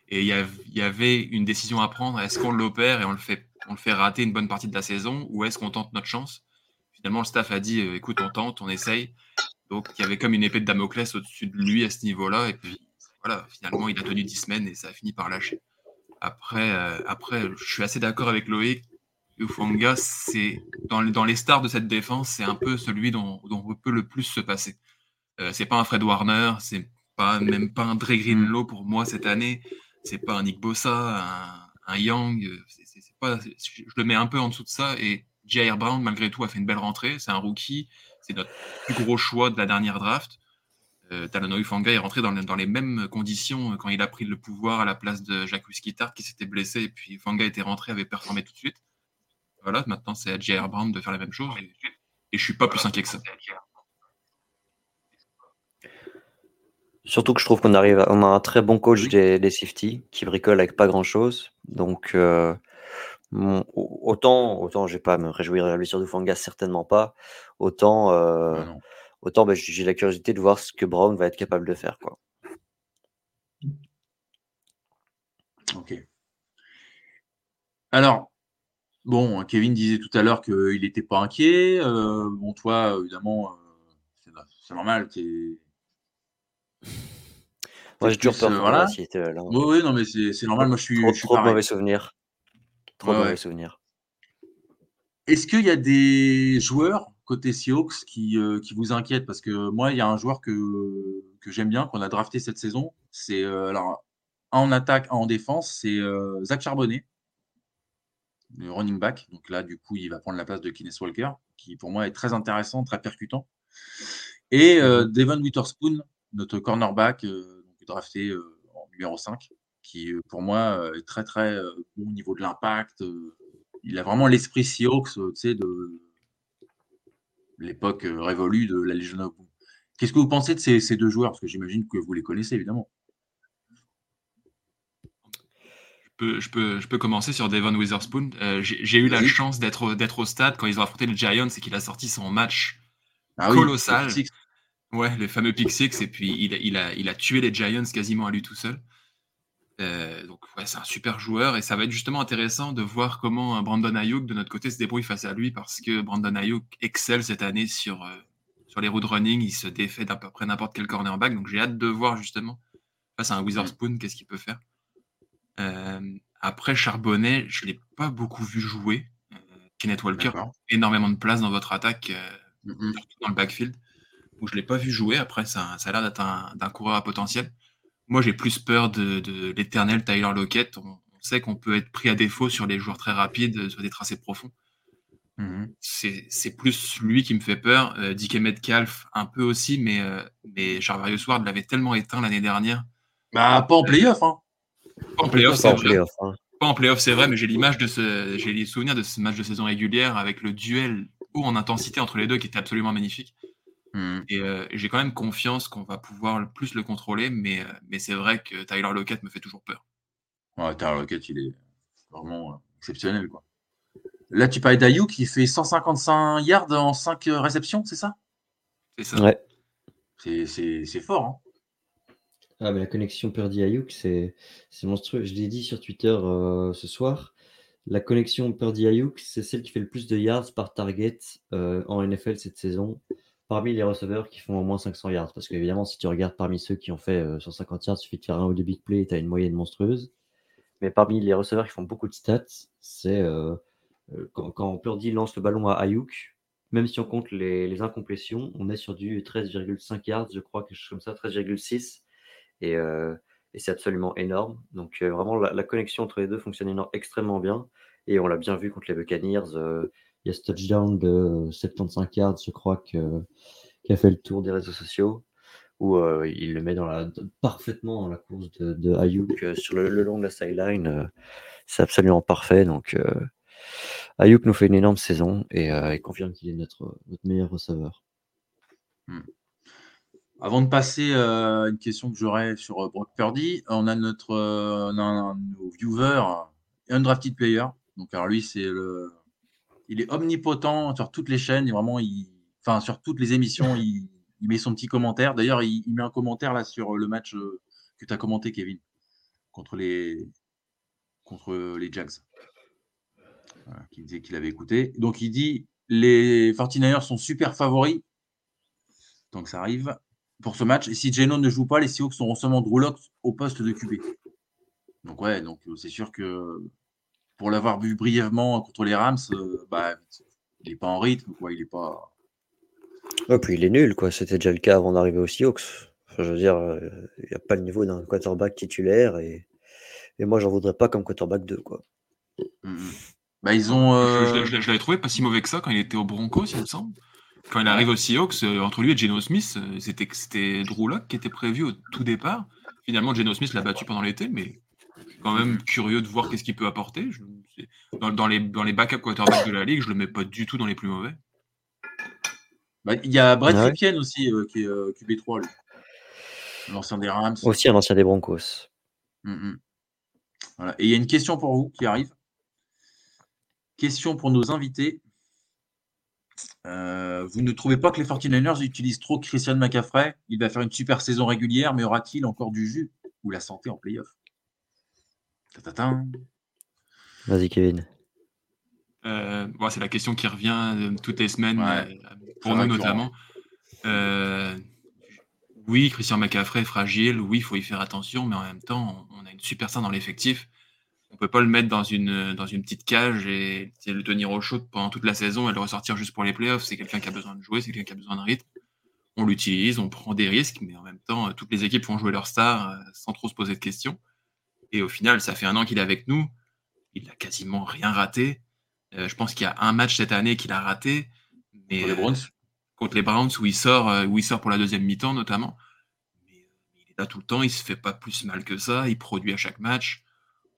[0.10, 2.20] et il y avait une décision à prendre.
[2.20, 5.46] Est-ce qu'on l'opère et on le fait rater une bonne partie de la saison ou
[5.46, 6.44] est-ce qu'on tente notre chance?
[6.94, 9.14] Finalement, le staff a dit, «Écoute, on tente, on essaye».
[9.72, 12.50] Donc il y avait comme une épée de Damoclès au-dessus de lui à ce niveau-là
[12.50, 12.78] et puis
[13.24, 15.62] voilà, finalement, il a tenu 10 semaines et ça a fini par lâcher.
[16.22, 18.84] Après, heu, après, je suis assez d'accord avec Loïc.
[19.38, 23.76] Hufanga, c'est dans dans les stars de cette défense, c'est un peu celui dont on
[23.76, 24.76] peut le plus se passer.
[25.40, 29.06] Heu, c'est pas un Fred Warner, c'est pas même pas un Dre Greenlow pour moi
[29.06, 29.62] cette année.
[30.04, 32.86] C'est pas un Nick Bossa, un un c'est
[33.68, 36.48] je le mets un peu en dessous de ça et Jair Brown malgré tout a
[36.48, 37.18] fait une belle rentrée.
[37.20, 37.88] C'est un rookie,
[38.32, 38.50] c'est notre
[38.86, 40.40] plus gros choix de la dernière draft.
[41.12, 44.08] Heu, Talanoa Hufanga est rentré dans le dans les mêmes conditions, heu, quand il a
[44.08, 47.44] pris le pouvoir à la place de Jacques Wisquitard qui s'était blessé et puis Hufanga
[47.46, 48.78] était rentré, avait performé tout de suite.
[49.64, 51.72] Voilà, maintenant c'est à Jair Brown de faire la même chose et
[52.34, 53.20] et je suis pas plus inquiet que ça.
[57.04, 59.40] Surtout que je trouve qu'on arrive à on a un très bon coach oui, des
[59.40, 61.52] des safeties qui bricole avec pas grand-chose.
[61.68, 62.56] Donc heu,
[63.32, 67.16] mon autant autant je vais pas me réjouir de la blessure d'Hufanga, certainement pas.
[67.60, 68.80] Autant, heu, non,
[69.22, 71.98] autant, bah, j'ai la curiosité de voir ce que Brown va être capable de faire,
[72.00, 72.18] quoi.
[75.76, 75.94] OK.
[77.92, 78.32] Alors,
[79.06, 83.56] bon, Kevin disait tout à l'heure qu'il était pas inquiet, heu, bon toi, évidemment, heu,
[84.20, 85.10] c'est no c'est normal,
[88.02, 88.86] Moi, j'ai toujours peur voilà.
[88.86, 88.88] Hein.
[89.46, 91.52] Oui, oui, non, mais c'est normal, moi je suis trop je suis trop de pareil.
[91.52, 92.16] mauvais souvenirs,
[93.02, 93.38] trop Ouais, de mauvais ouais.
[93.38, 93.80] souvenirs.
[95.28, 99.26] Est-ce qu'il y a des joueurs côté Seahawks qui, heu, qui vous inquiètent?
[99.26, 100.52] Parce que moi, il y a un joueur que
[101.42, 104.04] que j'aime bien, qu'on a drafté cette saison, c'est, heu, alors
[104.52, 107.06] un en attaque, un en défense, c'est, heu, Zach Charbonnet,
[108.56, 109.28] le running back.
[109.30, 112.08] Donc là, du coup, il va prendre la place de Kenneth Walker, qui pour moi
[112.08, 113.46] est très intéressant, très percutant.
[114.52, 115.08] Et Mmh heu, mh.
[115.08, 116.00] Devon Witherspoon,
[116.34, 118.34] notre cornerback, donc drafté,
[118.76, 119.50] en numéro 5,
[119.84, 123.04] qui, heu, pour moi, heu, est très, très, heu, bon au niveau de l'impact,
[123.84, 125.66] il a vraiment l'esprit Seahawks, tu sais, de
[127.60, 129.48] l'époque, révolue de la Legion of Boom.
[129.98, 131.32] Qu'est-ce que vous pensez de ces ces 2 joueurs?
[131.32, 132.90] Parce que j'imagine que vous les connaissez évidemment?
[136.18, 138.30] peux, je, peux, je peux commencer sur Devon Witherspoon.
[138.42, 141.62] Euh, J'ai eu la chance d'être au stade quand ils ont affronté les Giants et
[141.62, 142.80] qu'il a sorti son match
[143.38, 144.08] Ah oui, colossal.
[144.08, 144.24] le.
[144.94, 147.84] Ouais, les fameux pick six, et puis il, il, a, il a tué les Giants
[147.94, 148.80] quasiment à lui tout seul.
[149.82, 153.20] Euh, donc, ouais, c'est un super joueur, et ça va être justement intéressant de voir
[153.20, 156.36] comment un Brandon Ayuk de notre côté se débrouille face à lui, parce que Brandon
[156.36, 158.16] Ayuk excelle cette année sur, euh,
[158.68, 161.60] sur les routes running, il se défait d'à peu près n'importe quel cornerback, donc j'ai
[161.60, 162.60] hâte de voir justement
[163.18, 164.60] face à un Witherspoon qu'est-ce qu'il peut faire.
[165.60, 169.08] Euh, après, Charbonnet, je ne l'ai pas beaucoup vu jouer.
[169.34, 169.38] Euh,
[169.80, 170.32] Kenneth Walker,
[170.70, 172.10] énormément de place dans votre attaque.
[172.12, 172.30] euh,
[172.64, 172.94] Mhm.
[172.94, 173.76] surtout dans le backfield,
[174.40, 175.18] où je ne l'ai pas vu jouer.
[175.18, 177.52] Après, ça, ça a l'air d'être un, d'un coureur à potentiel.
[178.12, 180.78] Moi, j'ai plus peur de, de l'éternel Tyler Lockett.
[180.78, 183.70] On, on sait qu'on peut être pris à défaut sur les joueurs très rapides, euh,
[183.70, 184.52] sur des tracés profonds.
[185.38, 185.74] Mhm.
[185.80, 187.96] C'est, c'est plus lui qui me fait peur.
[188.00, 190.22] Euh, DK Metcalf, un peu aussi, mais, euh,
[190.58, 192.84] mais Charvarius Ward l'avait tellement éteint l'année dernière.
[193.32, 194.40] Bah, pas en playoff, hein.
[195.18, 195.86] Pas en playoff, Pas c'est en vrai.
[195.86, 196.34] playoff, hein.
[196.60, 199.22] Pas en playoff, c'est vrai, mais j'ai l'image de ce, j'ai les souvenirs de ce
[199.22, 202.60] match de saison régulière avec le duel haut en intensité entre les deux qui était
[202.60, 203.36] absolument magnifique.
[203.94, 204.26] Mhm.
[204.30, 207.66] Et euh, j'ai quand même confiance qu'on va pouvoir le- plus le contrôler, mais, euh,
[207.90, 209.86] mais c'est vrai que Tyler Lockett me fait toujours peur.
[210.58, 211.54] Ouais, Tyler Lockett, il est
[212.12, 213.44] vraiment euh, exceptionnel, quoi.
[214.32, 218.16] Là, tu parlais d'Ayuk qui fait 155 yards en 5 réceptions, c'est ça?
[218.98, 219.22] C'est ça.
[219.24, 219.40] Ouais.
[220.18, 221.52] C'est- C'est c'est fort, hein.
[222.60, 224.36] Ah, mais la connexion Purdy Ayuk, c'est
[224.70, 225.26] c'est monstrueux.
[225.26, 227.34] Je l'ai dit sur Twitter euh, ce soir.
[227.88, 231.20] La connexion Purdy Ayuk, c'est celle qui fait le plus de yards par target
[231.54, 233.02] euh, en NFL cette saison,
[233.52, 235.34] parmi les receveurs qui font au moins 500 yards.
[235.34, 238.18] Parce qu'évidemment, si tu regardes parmi ceux qui ont fait euh, 150 yards, il suffit
[238.18, 240.14] de faire un ou deux big plays, tu as une moyenne monstrueuse.
[240.80, 242.46] Mais parmi les receveurs qui font beaucoup de stats,
[242.80, 243.56] c'est euh,
[244.14, 246.34] euh, quand, quand Purdy lance le ballon à Ayuk,
[246.72, 250.78] même si on compte les, incomplétions, on est sur du 13,5 yards, je crois, quelque
[250.78, 252.04] chose comme ça, 13,6.
[252.62, 253.16] Et, euh,
[253.54, 254.64] et c'est absolument énorme.
[254.72, 257.68] Donc euh, vraiment, la, connexion entre les deux fonctionne extrêmement bien.
[258.08, 259.44] Et on l'a bien vu contre les Buccaneers.
[260.26, 261.08] Il y a ce touchdown de
[261.48, 263.24] euh, 75 yards, je crois, que,
[263.84, 265.24] qui a fait le tour des réseaux sociaux,
[265.80, 267.10] où euh, il le met dans la,
[267.42, 270.88] parfaitement dans la course de, Ayuk euh, sur le, long de la sideline.
[270.88, 271.08] euh,
[271.66, 272.66] c'est absolument parfait.
[272.66, 272.96] Donc
[274.20, 275.70] Ayuk nous fait une énorme saison et,
[276.04, 278.04] confirme qu'il est notre, notre meilleur receveur.
[280.42, 284.98] Avant de passer à une question que j'aurais sur Brock Purdy, on a notre on
[284.98, 286.24] a un nos viewers,
[286.90, 287.66] undrafted player.
[287.96, 289.14] Donc alors lui, c'est le,
[289.92, 291.70] il est omnipotent sur toutes les chaînes.
[291.70, 294.08] Vraiment, il, enfin sur toutes les émissions, il,
[294.40, 295.36] met son petit commentaire.
[295.36, 297.60] D'ailleurs, il, met un commentaire là sur le match euh,
[297.98, 298.80] que tu as commenté, Kevin,
[299.52, 300.30] contre les
[301.26, 302.10] contre Jags.
[303.92, 304.94] Qui disait qu'il avait écouté.
[304.98, 308.00] Donc il dit les 49ers sont super favoris.
[309.34, 309.98] Donc ça arrive
[310.42, 310.88] pour ce match.
[310.88, 314.02] Et si Geno ne joue pas, les Seahawks auront seulement Drew au poste de QB.
[315.04, 316.64] Donc ouais, donc euh, c'est sûr que
[317.42, 319.96] pour l'avoir vu brièvement contre les Rams, euh, bah,
[320.64, 321.52] il n'est pas en rythme, quoi.
[321.52, 322.14] Il est pas.
[323.30, 324.12] Ouais, puis il est nul, quoi.
[324.12, 325.62] C'était déjà le cas avant d'arriver aux Seahawks.
[326.12, 326.80] Enfin, je veux dire, euh,
[327.18, 329.48] il n'y a pas le niveau d'un quarterback titulaire et,
[330.20, 331.84] et moi, j'en voudrais pas comme quarterback 2, quoi.
[332.64, 332.78] Mhm.
[333.42, 333.92] Bah, ils ont.
[333.94, 336.06] Je, euh, je- je l'avais trouvé pas si mauvais que ça quand il était au
[336.06, 336.94] Broncos, il me semble.
[337.50, 341.08] Quand il arrive aux Seahawks, euh, entre lui et Geno Smith, euh, c'était Drew Lock
[341.08, 342.46] qui était prévu au tout départ.
[342.86, 344.62] Finalement, Geno Smith l'a battu pendant l'été, mais
[345.22, 347.12] quand même curieux de voir qu'est-ce qu'il peut apporter.
[347.12, 347.24] Je-
[348.00, 350.46] dans, dans les, dans les backup quarterbacks de la ligue, je le mets pas du
[350.46, 351.14] tout dans les plus mauvais.
[352.86, 353.66] bah, il y a Brett ouais.
[353.66, 355.50] Ripien aussi, euh, qui est euh, QB3, lui.
[356.74, 357.36] L'ancien des Rams.
[357.44, 358.68] Aussi un ancien des Broncos.
[359.24, 359.60] Mhm.
[360.58, 360.76] Voilà.
[360.80, 362.14] Et il y a une question pour vous qui arrive.
[363.78, 365.02] Question pour nos invités.
[366.68, 370.16] Euh, vous ne trouvez pas que les 49ers utilisent trop Christian McCaffrey?
[370.30, 372.92] Il va faire une super saison régulière, mais aura-t-il encore du jus
[373.24, 374.08] ou la santé en playoff?
[377.28, 377.86] Vas-y, Kevin.
[379.06, 382.00] Euh, bon, c'est la question qui revient euh, toutes les semaines, Ouais.
[382.06, 383.12] euh, pour nous notamment.
[383.86, 384.58] Euh,
[385.68, 389.08] oui, Christian McCaffrey est fragile, oui, il faut y faire attention, mais en même temps,
[389.12, 390.48] on, on a une superstar dans l'effectif.
[391.10, 394.32] On peut pas le mettre dans une, dans une petite cage et, et le tenir
[394.32, 396.64] au chaud pendant toute la saison et le ressortir juste pour les playoffs.
[396.64, 398.48] C'est quelqu'un qui a besoin de jouer, c'est quelqu'un qui a besoin de rythme.
[399.18, 402.12] On l'utilise, on prend des risques, mais en même temps, toutes les équipes font jouer
[402.14, 404.00] leur star sans trop se poser de questions.
[404.72, 406.30] Et au final, ça fait un an qu'il est avec nous.
[406.94, 408.42] Il a quasiment rien raté.
[408.94, 411.10] Euh, je pense qu'il y a un match cette année qu'il a raté.
[411.70, 412.18] Mais, Pour les euh, Browns
[412.82, 415.56] contre les Browns où il sort, euh, où il sort pour la deuxième mi-temps notamment.
[416.26, 418.58] Mais euh, il est là tout le temps, il se fait pas plus mal que
[418.58, 420.04] ça, il produit à chaque match.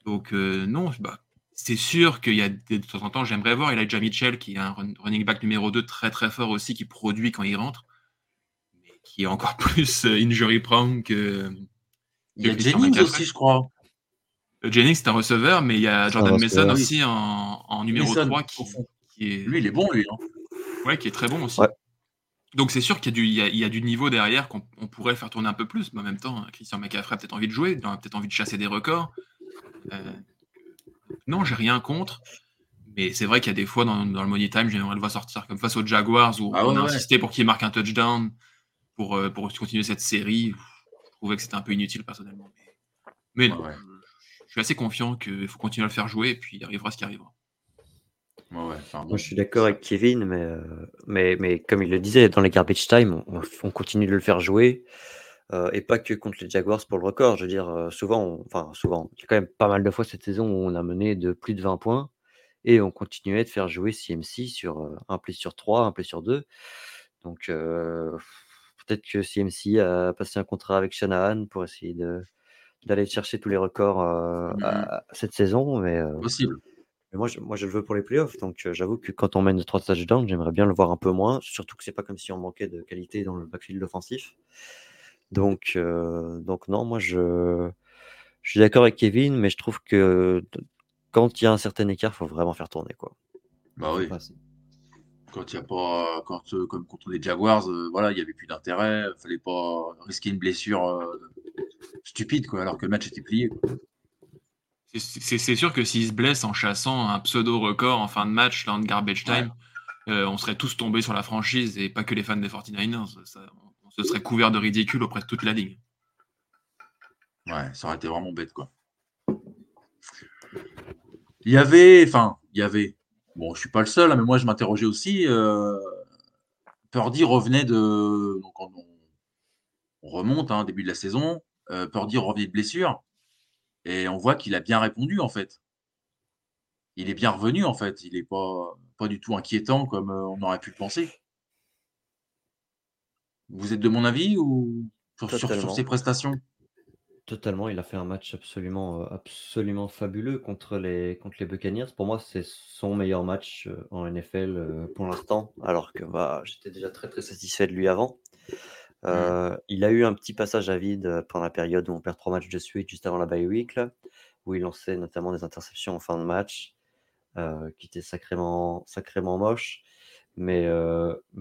[0.05, 1.19] Donc euh, non, bah,
[1.51, 4.57] c'est sûr qu'il y a de temps en temps, j'aimerais voir Elijah Mitchell qui est
[4.57, 7.83] un run- running back numéro 2 très très fort aussi, qui produit quand il rentre,
[8.81, 11.53] mais qui est encore plus euh, injury prone que.
[12.37, 13.69] Il y a Jennings aussi, je crois.
[14.63, 16.73] Jennings, c'est un receveur, mais il y a Jordan Mason receveur.
[16.73, 17.09] aussi en,
[17.67, 18.87] en numéro Mason, 3 qui, au fond.
[19.09, 20.05] qui est, Lui, il est bon, lui.
[20.09, 20.15] hein.
[20.85, 21.59] ouais, qui est très bon aussi.
[21.59, 21.67] Ouais.
[22.55, 24.09] Donc c'est sûr qu'il y, a du- il y a- il y a du niveau
[24.09, 25.91] derrière qu'on on pourrait faire tourner un peu plus.
[25.93, 28.15] Mais en même temps, hein, Christian McCaffrey a peut-être envie de jouer, il a peut-être
[28.15, 29.11] envie de chasser des records.
[29.91, 30.13] Euh,
[31.27, 32.21] non, j'ai rien contre.
[32.95, 34.99] Mais c'est vrai qu'il y a des fois dans, dans le Money Time, j'aimerais le
[34.99, 36.89] voir sortir comme face aux Jaguars où Ah on ouais, a ouais.
[36.91, 38.31] insisté pour qu'il marque un touchdown
[38.95, 40.51] pour, euh, pour continuer cette série.
[40.51, 42.51] Je trouvais que c'était un peu inutile personnellement.
[43.35, 43.75] Mais, mais non, Ouais, ouais.
[44.53, 46.91] Je suis assez confiant qu'il faut continuer à le faire jouer et puis il arrivera
[46.91, 47.33] ce qui arrivera.
[48.51, 48.75] Ouais.
[49.07, 50.61] Moi, je suis d'accord avec Kevin, mais, euh,
[51.07, 54.19] mais, mais comme il le disait, dans les garbage time, on, on continue de le
[54.19, 54.83] faire jouer.
[55.53, 57.37] euh, et pas que contre les Jaguars pour le record.
[57.37, 59.83] Je veux dire, euh, souvent, on- enfin, souvent, il y a quand même pas mal
[59.83, 62.09] de fois cette saison où on a mené de plus de 20 points
[62.65, 66.21] et on continuait de faire jouer CMC sur un play sur 3, un play sur
[66.23, 66.45] 2.
[67.23, 68.17] Donc, euh,
[68.87, 72.23] peut-être que CMC a passé un contrat avec Shanahan pour essayer de
[72.87, 76.57] d'aller chercher tous les records euh, à- cette saison, mais euh, Possible.
[77.11, 78.37] mais moi, je, moi, je le veux pour les playoffs.
[78.37, 80.97] Donc, euh, j'avoue que quand on mène de 3 touchdowns, j'aimerais bien le voir un
[80.97, 81.39] peu moins.
[81.41, 84.35] Surtout que c'est pas comme si on manquait de qualité dans le backfield offensif.
[85.31, 87.69] Donc, donc non, moi, je,
[88.43, 90.43] je suis d'accord avec Kevin, mais je trouve que
[91.11, 92.93] quand il y a un certain écart, il faut vraiment faire tourner.
[92.97, 93.13] Quoi.
[93.77, 94.07] Bah oui.
[94.07, 94.19] Pas.
[95.31, 98.33] Quand il y a pas, quand, comme contre les Jaguars, euh, voilà, il y avait
[98.33, 99.05] plus d'intérêt.
[99.17, 101.19] Fallait pas risquer une blessure euh,
[102.03, 103.49] stupide, quoi, alors que le match était plié.
[104.95, 108.65] C'est- sûr que s'il se blesse en chassant un pseudo record en fin de match,
[108.67, 109.51] là, en garbage time,
[110.07, 113.07] euh, on serait tous tombés sur la franchise et pas que les fans des 49ers.
[113.25, 115.79] Ça- on, on se serait couvert de ridicule auprès de toute la ligue.
[117.47, 118.71] Ouais, ça aurait été vraiment bête, quoi.
[121.45, 122.95] Il y avait, enfin, il y avait.
[123.35, 125.25] Bon, je suis pas le seul, hein, mais moi je m'interrogeais aussi.
[125.27, 125.77] Euh,
[126.91, 128.71] Purdy revenait de, donc on,
[130.03, 131.41] on remonte, hein, début de la saison.
[131.71, 133.03] Euh, Purdy revenait de blessure
[133.85, 135.61] et on voit qu'il a bien répondu en fait.
[136.95, 138.03] Il est bien revenu en fait.
[138.03, 141.09] Il est pas pas du tout inquiétant comme euh, on aurait pu le penser.
[143.49, 144.85] Vous êtes de mon avis ou
[145.17, 145.73] sur, sur- sur Totalement.
[145.73, 146.33] ses prestations?
[147.25, 151.85] Totalement, il a fait un match absolument, euh, absolument fabuleux contre les, contre les Buccaneers.
[151.95, 155.53] Pour moi, c'est son meilleur match euh, en NFL pour l'instant.
[155.61, 158.19] Alors que bah, j'étais déjà très très satisfait de lui avant.
[159.05, 162.17] Euh, Il a eu un petit passage à vide pendant la période où on perd
[162.17, 163.79] trois matchs de suite juste avant la bye week,
[164.45, 166.75] où il lançait notamment des interceptions en fin de match,
[167.77, 169.83] qui étaient sacrément, sacrément moches.
[170.35, 170.67] Mais,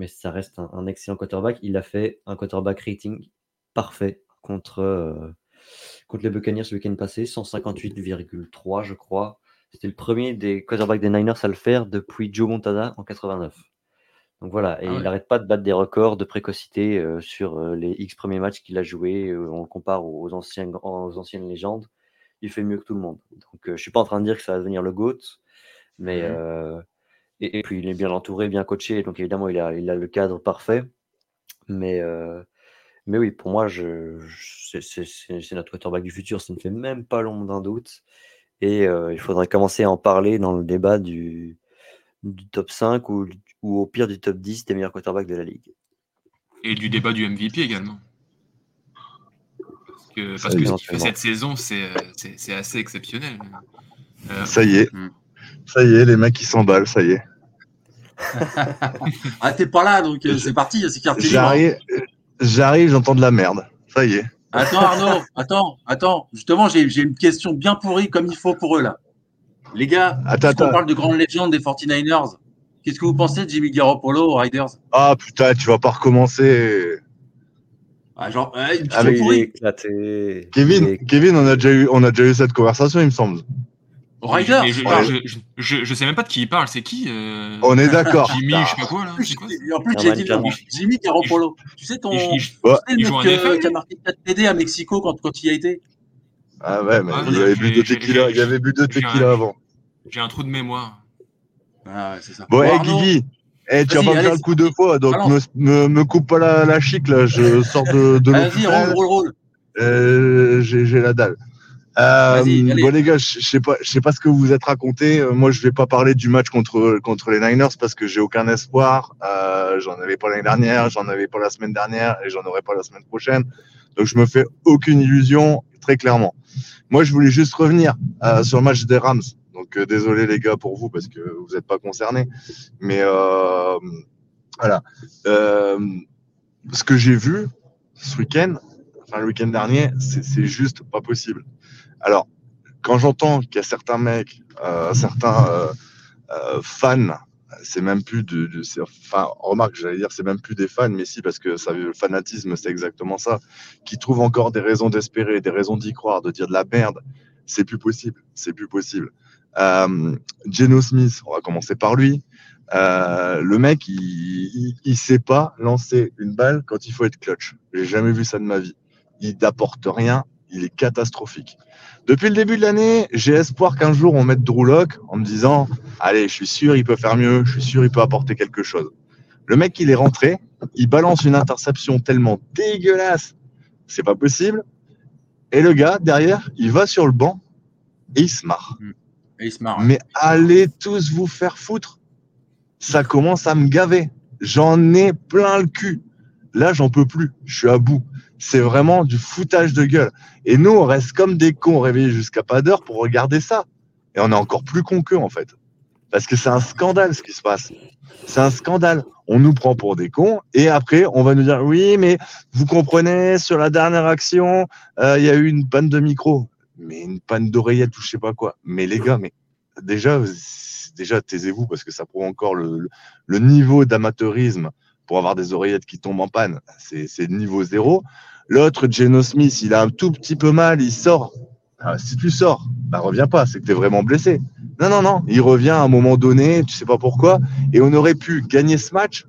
[0.08, 1.58] ça reste un, excellent quarterback.
[1.62, 3.28] Il a fait un quarterback rating
[3.74, 5.34] parfait contre,
[6.08, 9.40] contre les Buccaneers le week-end passé, 158,3 je crois.
[9.72, 13.71] C'était le premier des quarterbacks des Niners à le faire depuis Joe Montana en 89.
[14.42, 15.04] Donc voilà, et Ah il ouais.
[15.04, 18.62] n'arrête pas de battre des records de précocité euh, sur euh, les X premiers matchs
[18.62, 19.28] qu'il a joués.
[19.30, 21.86] euh, on le compare aux, anciens, aux anciennes légendes.
[22.42, 23.18] Il fait mieux que tout le monde.
[23.32, 25.18] Donc euh, je suis pas en train de dire que ça va devenir le GOAT,
[25.98, 26.24] mais Mhm.
[26.24, 26.80] euh,
[27.40, 29.96] et, et puis il est bien entouré, bien coaché, donc évidemment il a, il a
[29.96, 30.84] le cadre parfait.
[31.68, 32.42] Mais, euh,
[33.06, 36.54] mais oui, pour moi, je, je- c'est- c'est c'est- c'est notre quarterback du futur, ça
[36.54, 38.02] ne fait même pas l'ombre d'un doute.
[38.62, 41.58] Et euh, il faudrait commencer à en parler dans le débat du,
[42.24, 43.26] du top 5 ou,
[43.62, 45.72] ou au pire du top 10 des meilleurs quarterbacks de la ligue.
[46.64, 47.98] Et du débat du MVP également.
[49.86, 53.38] Parce que, parce que ce qu'il fait cette saison, c'est c'est- c'est assez exceptionnel.
[54.30, 54.92] Euh, Ça y est.
[54.92, 55.10] Mm.
[55.66, 57.22] Ça y est, les mecs, ils s'emballent, ça y est.
[59.40, 61.14] Ah, t'es pas là, donc euh, c'est parti, c'est hein.
[61.18, 61.76] J'arrive,
[62.40, 63.66] j'arrive, j'entends de la merde.
[63.88, 64.24] Ça y est.
[64.52, 66.28] Attends, Arnaud, attends, attends.
[66.32, 68.98] Justement, j'ai j'ai une question bien pourrie comme il faut pour eux, là.
[69.74, 70.70] Les gars, Attends, attends.
[70.70, 72.36] parle de grandes légendes des 49ers,
[72.82, 74.66] qu'est-ce que vous pensez de Jimmy Garoppolo aux Riders?
[74.92, 76.98] Ah putain, tu vas pas recommencer.
[78.16, 80.40] ah, genre, euh, une Avec- il est éclaté.
[80.44, 83.06] il Kevin, est- Kevin, on a déjà eu, on a déjà eu cette conversation, il
[83.06, 83.40] me semble.
[84.20, 84.62] Aux Riders?
[84.62, 86.82] Mais je, ah, je, je, je- je sais même pas de qui il parle, c'est
[86.82, 88.30] qui euh, On est d'accord.
[88.38, 89.10] Jimmy, je sais pas quoi là.
[89.10, 90.24] En plus, c'est quoi j'ai- en plus, j'ai dit.
[90.70, 91.56] Jimmy Garoppolo.
[91.76, 92.12] Tu sais, ton.
[92.12, 92.72] Il- il- tu sais, Ouais.
[92.88, 95.50] le il mec euh, qui a marqué 4 TD à Mexico quand, quand il y
[95.50, 95.80] a été?
[96.60, 99.32] Ah ouais, mais Ah, il avait bu de tequila, il avait bu de j'ai tequila
[99.32, 99.56] avant.
[100.08, 101.01] J'ai un trou de mémoire.
[101.86, 102.46] Ah, ouais, c'est ça.
[102.48, 103.24] Bon, Arnaud, Guigui,
[103.68, 106.38] tu vas pas me faire le coup deux fois, donc me, me, me coupe pas
[106.38, 109.32] la, la chic là, je sors de, de l'eau Vas-y, roule, roule, roule.
[109.80, 111.36] euh, j'ai la dalle.
[111.98, 114.64] Euh, bon les gars, je sais pas, je sais pas ce que vous vous êtes
[114.64, 115.20] raconté.
[115.20, 118.20] Euh, Moi, je vais pas parler du match contre contre les Niners parce que j'ai
[118.20, 119.14] aucun espoir.
[119.22, 122.62] Euh, j'en avais pas l'année dernière, j'en avais pas la semaine dernière et j'en aurai
[122.62, 123.44] pas la semaine prochaine.
[123.98, 126.34] Donc je me fais aucune illusion, très clairement.
[126.88, 129.20] Moi, je voulais juste revenir euh, sur le match des Rams.
[129.52, 132.28] Donc euh, désolé les gars pour vous parce que vous n'êtes pas concernés,
[132.80, 133.78] mais euh,
[134.58, 134.82] voilà.
[135.26, 135.78] Euh,
[136.72, 137.48] ce que j'ai vu
[137.94, 138.54] ce week-end,
[139.02, 141.44] enfin le week-end dernier, c'est juste pas possible.
[142.00, 142.26] Alors,
[142.82, 145.46] quand j'entends qu'il y a certains mecs, euh, certains
[146.30, 147.18] euh, fans,
[147.62, 148.48] c'est même plus de,
[148.80, 151.92] enfin, remarque, j'allais dire, c'est même plus des fans, mais si, parce que ça, le
[151.92, 153.40] fanatisme, c'est exactement ça,
[153.84, 157.00] qui trouvent encore des raisons d'espérer, des raisons d'y croire, de dire de la merde,
[157.46, 159.10] c'est plus possible, c'est plus possible.
[159.58, 160.16] Euh,
[160.50, 162.22] Geno Smith, on va commencer par lui.
[162.74, 167.54] Euh, le mec, il, il sait pas lancer une balle quand il faut être clutch.
[167.74, 168.76] J'ai jamais vu ça de ma vie.
[169.20, 170.24] Il n'apporte rien.
[170.50, 171.56] Il est catastrophique.
[172.06, 175.24] Depuis le début de l'année, j'ai espoir qu'un jour on mette Drew Lock en me
[175.24, 175.68] disant,
[176.00, 177.44] allez, je suis sûr, il peut faire mieux.
[177.44, 178.90] Je suis sûr, il peut apporter quelque chose.
[179.46, 180.38] Le mec, il est rentré.
[180.74, 183.34] Il balance une interception tellement dégueulasse.
[183.86, 184.64] C'est pas possible.
[185.52, 187.40] Et le gars, derrière, il va sur le banc
[188.16, 188.78] et il se marre.
[189.60, 189.80] Marre.
[189.80, 191.98] Mais allez tous vous faire foutre.
[192.78, 194.10] Ça commence à me gaver.
[194.40, 196.02] J'en ai plein le cul.
[196.54, 197.32] Là, j'en peux plus.
[197.44, 198.02] Je suis à bout.
[198.38, 200.10] C'est vraiment du foutage de gueule.
[200.44, 203.64] Et nous, on reste comme des cons réveillés jusqu'à pas d'heure pour regarder ça.
[204.14, 205.54] Et on est encore plus cons qu'eux, en fait.
[206.10, 207.72] Parce que c'est un scandale ce qui se passe.
[208.26, 209.04] C'est un scandale.
[209.28, 212.18] On nous prend pour des cons et après, on va nous dire oui, mais
[212.52, 214.66] vous comprenez, sur la dernière action,
[214.98, 216.50] euh, il y a eu une panne de micro.
[216.82, 218.56] Mais une panne d'oreillette ou je sais pas quoi.
[218.64, 219.32] Mais les gars, mais
[219.82, 220.20] déjà,
[220.96, 222.88] déjà taisez-vous parce que ça prouve encore le,
[223.26, 224.70] le- niveau d'amateurisme
[225.06, 226.60] pour avoir des oreillettes qui tombent en panne.
[226.78, 228.02] C'est c'est niveau zéro.
[228.48, 231.32] L'autre, Geno Smith, il a un tout petit peu mal, il sort.
[231.84, 234.40] Ah, si tu sors, bah reviens pas, c'est que tu es vraiment blessé.
[234.80, 237.40] Non, non, non, il revient à un moment donné, tu sais pas pourquoi,
[237.72, 239.26] et on aurait pu gagner ce match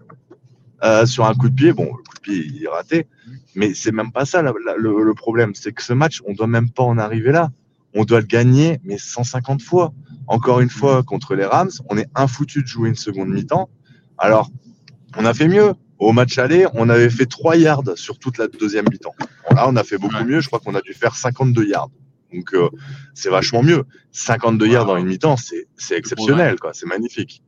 [0.84, 1.74] euh, sur un coup de pied.
[1.74, 3.08] Bon, le coup de pied, il est raté,
[3.56, 5.54] mais c'est même pas ça la- la- le, le problème.
[5.56, 7.52] C'est que ce match, on doit même pas en arriver là.
[7.96, 9.94] On doit le gagner, mais 150 fois.
[10.28, 13.70] Encore une fois, contre les Rams, on est infoutu de jouer une seconde mi-temps.
[14.18, 14.50] Alors,
[15.18, 15.74] on a fait mieux.
[16.00, 19.14] Au match aller, on avait fait 3 yards sur toute la deuxième mi-temps.
[19.48, 20.42] Bon, là, on a fait beaucoup mieux.
[20.42, 21.90] Je crois qu'on a dû faire 52 yards.
[22.34, 22.68] Donc, euh,
[23.14, 23.84] c'est vachement mieux.
[24.12, 26.72] 52 yards dans une mi-temps, c'est c'est exceptionnel, quoi.
[26.74, 27.43] C'est magnifique.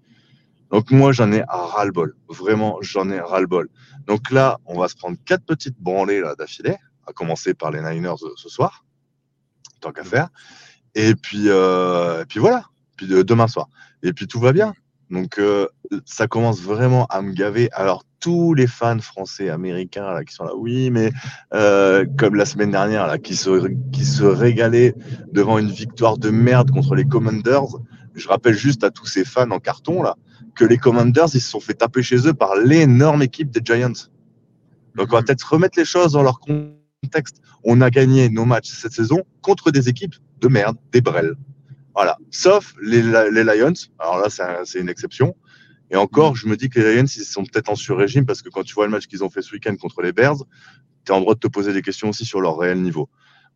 [0.72, 2.16] Donc, moi, j'en ai à ras-le-bol.
[2.30, 3.70] Vraiment, j'en ai ras-le-bol.
[4.08, 7.82] Donc là, on va se prendre quatre petites branlées là d'affilée, à commencer par les
[7.82, 8.86] Niners euh, ce soir,
[9.82, 10.30] tant qu'à faire.
[10.94, 12.66] Et puis, euh, et puis voilà.
[12.98, 13.68] Puis de- demain soir.
[14.04, 14.74] Et puis tout va bien.
[15.12, 15.68] Donc euh,
[16.06, 17.70] ça commence vraiment à me gaver.
[17.74, 21.12] Alors tous les fans français, américains là qui sont là, oui, mais
[21.54, 24.96] euh, comme la semaine dernière là, qui se qui se régalaient
[25.32, 27.78] devant une victoire de merde contre les Commanders.
[28.16, 30.16] Je rappelle juste à tous ces fans en carton là
[30.56, 34.10] que les Commanders ils se sont fait taper chez eux par l'énorme équipe des Giants.
[34.96, 37.42] Donc on va peut-être remettre les choses dans leur contexte.
[37.64, 41.36] On a gagné nos matchs cette saison contre des équipes de merde, des brels.
[41.94, 42.18] Voilà.
[42.32, 43.74] Sauf les, les Lions.
[44.00, 45.36] Alors là, c'est un- c'est une exception.
[45.92, 48.50] Et encore, je me dis que les Lions, ils sont peut-être en sur-régime parce que
[48.50, 50.38] quand tu vois le match qu'ils ont fait ce week-end contre les Bears,
[51.06, 53.10] tu es en droit de te poser des questions aussi sur leur réel niveau.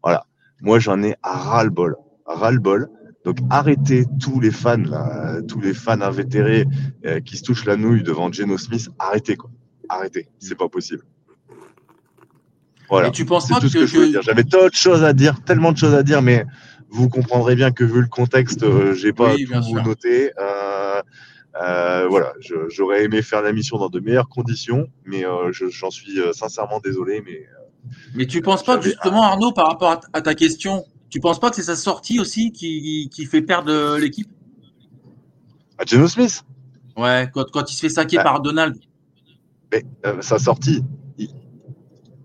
[0.04, 0.26] Voilà.
[0.62, 1.96] Moi, j'en ai à ras-le-bol.
[2.26, 2.90] Ras-le-bol.
[3.26, 6.66] Donc, arrêtez tous les fans, là, tous les fans invétérés
[7.06, 8.90] euh, qui se touchent la nouille devant Geno Smith.
[8.98, 9.50] Arrêtez, quoi.
[9.90, 10.28] Arrêtez.
[10.40, 11.04] C'est pas possible.
[12.90, 13.10] Voilà.
[13.10, 14.22] Et tu penses pas tout ce que- que je que- dire.
[14.22, 16.46] J'avais d'autres choses à dire, tellement de choses à dire, mais
[16.90, 19.84] vous comprendrez bien que vu le contexte, euh, j'ai pas Oui, tout sûr.
[19.84, 20.32] noté.
[20.40, 22.34] Euh, voilà,
[22.70, 27.22] j'aurais aimé faire la mission dans de meilleures conditions, mais je- j'en suis sincèrement désolé.
[27.26, 27.46] Mais
[28.16, 31.50] Mais tu penses pas que justement, Arnaud, par rapport à ta question, tu penses pas
[31.50, 34.30] que c'est sa sortie aussi qui, qui fait perdre l'équipe?
[35.78, 36.44] À Geno Smith,
[36.98, 38.24] Ouais, quand, quand il se fait saquer Bah.
[38.24, 38.78] par Donald.
[39.72, 40.84] mais, euh, sa sortie,
[41.18, 41.30] il-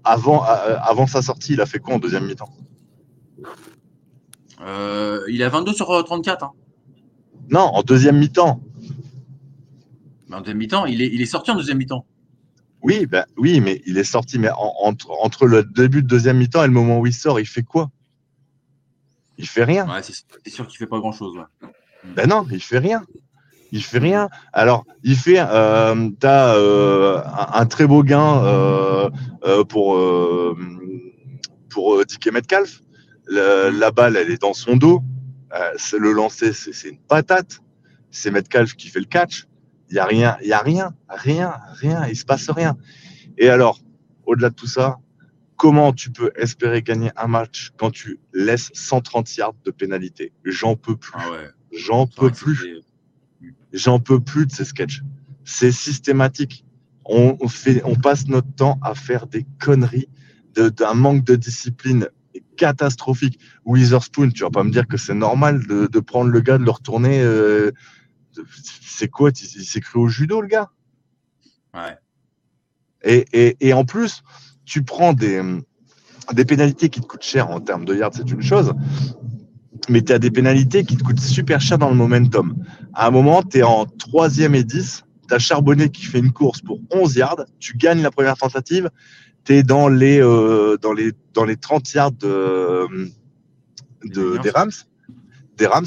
[0.02, 2.50] avant, euh, avant sa sortie, il a fait quoi en deuxième mi-temps?
[4.60, 6.44] Euh, il est à 22 sur euh, 34.
[6.44, 6.52] Hein.
[7.50, 8.60] Non, en deuxième mi-temps.
[10.28, 12.06] Mais en deuxième mi-temps, il est, il est sorti en deuxième mi-temps.
[12.82, 14.38] Oui, ben, oui, mais il est sorti.
[14.38, 17.40] Mais en- entre, entre le début de deuxième mi-temps et le moment où il sort,
[17.40, 17.90] il fait quoi?
[19.38, 19.88] Il fait rien.
[19.88, 21.36] Ouais, c'est sûr qu'il fait pas grand-chose.
[21.36, 21.68] ouais.
[22.16, 23.02] Ben non, il fait rien.
[23.72, 24.28] Il fait rien.
[24.52, 25.38] Alors, il fait.
[25.40, 27.20] Euh, T'as euh,
[27.52, 29.10] un, très beau gain euh,
[29.44, 30.56] euh, pour euh,
[31.70, 32.80] pour euh, DK Metcalf.
[33.26, 35.02] Le- la balle, elle est dans son dos.
[35.76, 37.60] C'est le lancer, c'est c'est une patate.
[38.10, 39.46] C'est Metcalf qui fait le catch.
[39.90, 42.06] Il y a rien, il y a rien, rien, rien.
[42.06, 42.76] Il se passe rien.
[43.38, 43.78] Et alors,
[44.26, 44.96] au-delà de tout ça,
[45.64, 50.30] comment tu peux espérer gagner un match quand tu laisses 130 yards de pénalité?
[50.44, 51.14] J'en peux plus.
[51.14, 51.48] Ah ouais.
[51.72, 52.82] J'en peux plus.
[53.72, 55.00] J'en peux plus de ces sketchs.
[55.46, 56.66] C'est systématique.
[57.06, 60.10] On, on fait, on passe notre temps à faire des conneries,
[60.54, 62.08] de- d'un manque de discipline
[62.58, 63.38] catastrophique.
[63.64, 66.64] Witherspoon, tu vas pas me dire que c'est normal de, de prendre le gars, de
[66.64, 67.22] le retourner.
[67.22, 67.70] euh,
[68.82, 69.30] c'est quoi?
[69.30, 70.70] Il, il s'est cru au judo, le gars
[71.74, 71.96] Ouais.
[73.02, 74.22] et, et, et en plus,
[74.64, 75.42] tu prends des,
[76.32, 78.72] des pénalités qui te coûtent cher en termes de yards, c'est une chose.
[79.88, 82.54] mais tu as des pénalités qui te coûtent super cher dans le momentum.
[82.94, 86.32] À un moment, tu es en troisième et 10, tu as Charbonnet qui fait une
[86.32, 88.90] course pour 11 yards, tu gagnes la première tentative,
[89.44, 92.86] tu es dans les, euh, dans, les, dans les 30 yards de,
[94.04, 94.70] de- des Rams.
[95.58, 95.84] Des Rams.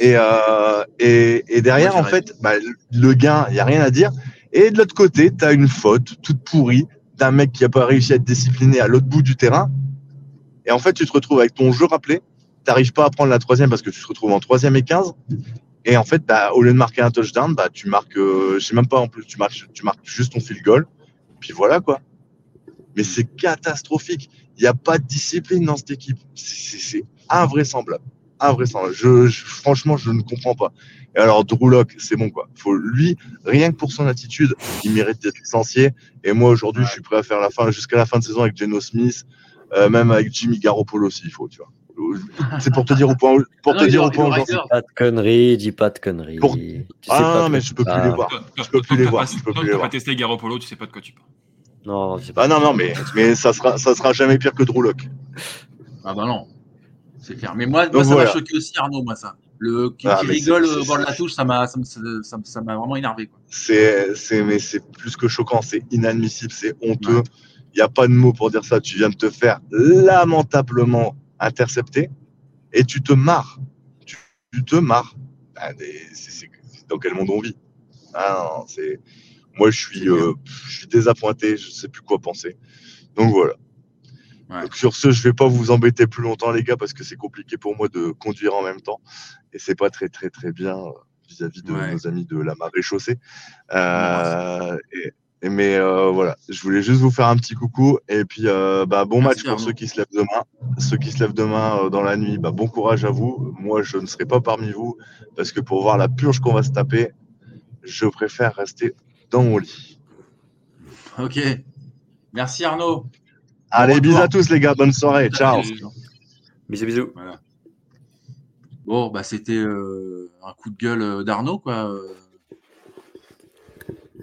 [0.00, 2.52] Et, euh, et, et derrière, en fait, bah,
[2.92, 4.10] le gain, il n'y a rien à dire.
[4.52, 6.86] Et de l'autre côté, tu as une faute toute pourrie
[7.16, 9.70] d'un mec qui n'a pas réussi à être discipliné à l'autre bout du terrain.
[10.66, 12.20] Et en fait, tu te retrouves avec ton jeu rappelé.
[12.66, 15.12] Tu pas à prendre la troisième parce que tu te retrouves en troisième et 15.
[15.84, 18.74] Et en fait, bah, au lieu de marquer un touchdown, bah, tu marques, euh, sais
[18.74, 20.86] même pas en plus, tu marques, tu marques juste ton field goal.
[21.38, 22.00] Puis voilà quoi.
[22.96, 24.28] Mais c'est catastrophique.
[24.58, 26.18] Il n'y a pas de discipline dans cette équipe.
[26.34, 28.04] C'est- invraisemblable.
[28.40, 28.96] Invraisemblable.
[29.30, 30.72] Franchement, je ne comprends pas.
[31.16, 32.48] Et alors, Drew Lock, c'est bon quoi.
[32.54, 34.54] Faut, lui, rien que pour son attitude,
[34.84, 35.90] il mérite d'être licencié.
[36.24, 38.42] Et moi, aujourd'hui, je suis prêt à faire la fin, jusqu'à la fin de saison
[38.42, 39.24] avec Geno Smith,
[39.76, 41.70] euh, même avec Jimmy Garoppolo s'il faut, tu vois.
[42.60, 44.44] C'est pour te dire au point où, pour Ah te non, dire il au point.
[44.68, 46.36] Pas de conneries, dis pas de conneries.
[46.36, 48.28] Pour- Tu sais Ah, pas de mais je peux plus les voir.
[48.54, 49.26] Je peux plus les voir.
[49.26, 49.88] Je peux plus les voir.
[49.88, 51.26] testé Garoppolo, tu sais pas de quoi tu parles.
[51.86, 52.44] Non, c'est pas.
[52.44, 55.08] Ah non, non, mais, mais ça sera, ça sera jamais pire que Drew Lock.
[56.04, 56.46] Ah bah non,
[57.20, 57.54] c'est clair.
[57.54, 58.32] Mais moi, moi ça m'a voilà.
[58.32, 59.36] choqué aussi, Arnaud, moi, ça.
[59.58, 61.80] Le qui, Ah, qui rigole au bord de la touche, ça m'a ça,
[62.22, 63.30] ça, vraiment énervé.
[63.48, 67.22] C'est, mais c'est plus que choquant, c'est inadmissible, c'est honteux.
[67.72, 68.80] Il n'y a pas de mots pour dire ça.
[68.80, 72.10] Tu viens de te faire lamentablement intercepter
[72.72, 73.58] et tu te marres.
[74.04, 74.16] Tu,
[74.52, 75.14] tu te marres.
[75.56, 76.50] Ah, mais c'est,
[76.88, 77.56] dans quel monde on vit?
[78.14, 78.66] Ah, non.
[79.58, 82.56] Moi, je suis, euh, je suis désappointé, je ne sais plus quoi penser.
[83.14, 83.54] Donc voilà.
[84.48, 87.16] Donc, sur ce, je vais pas vous embêter plus longtemps, les gars, parce que c'est
[87.16, 89.00] compliqué pour moi de conduire en même temps.
[89.52, 90.90] Et c'est pas très, très, très bien euh,
[91.28, 91.92] vis-à-vis de Ouais.
[91.92, 93.18] nos amis de la marée chaussée.
[93.74, 97.98] Euh, et, et- mais euh, voilà, je voulais juste vous faire un petit coucou.
[98.08, 100.44] Et puis, euh, bah, bon Merci, match pour ceux qui se lèvent demain.
[100.78, 103.52] Ceux qui se lèvent demain dans la nuit, bah, bon courage à vous.
[103.58, 104.96] Moi, je ne serai pas parmi vous,
[105.36, 107.10] parce que pour voir la purge qu'on va se taper,
[107.82, 108.94] je préfère rester
[109.30, 109.98] dans mon lit.
[111.18, 111.38] Ok.
[112.32, 113.06] Merci Arnaud.
[113.78, 114.74] Allez, bisous à tous, les gars.
[114.74, 115.28] Bonne soirée.
[115.30, 115.60] Ciao.
[116.68, 117.10] Bisous, bisous.
[117.14, 117.40] Voilà.
[118.86, 121.92] Bon, bah c'était euh, un coup de gueule euh, d'Arnaud, quoi.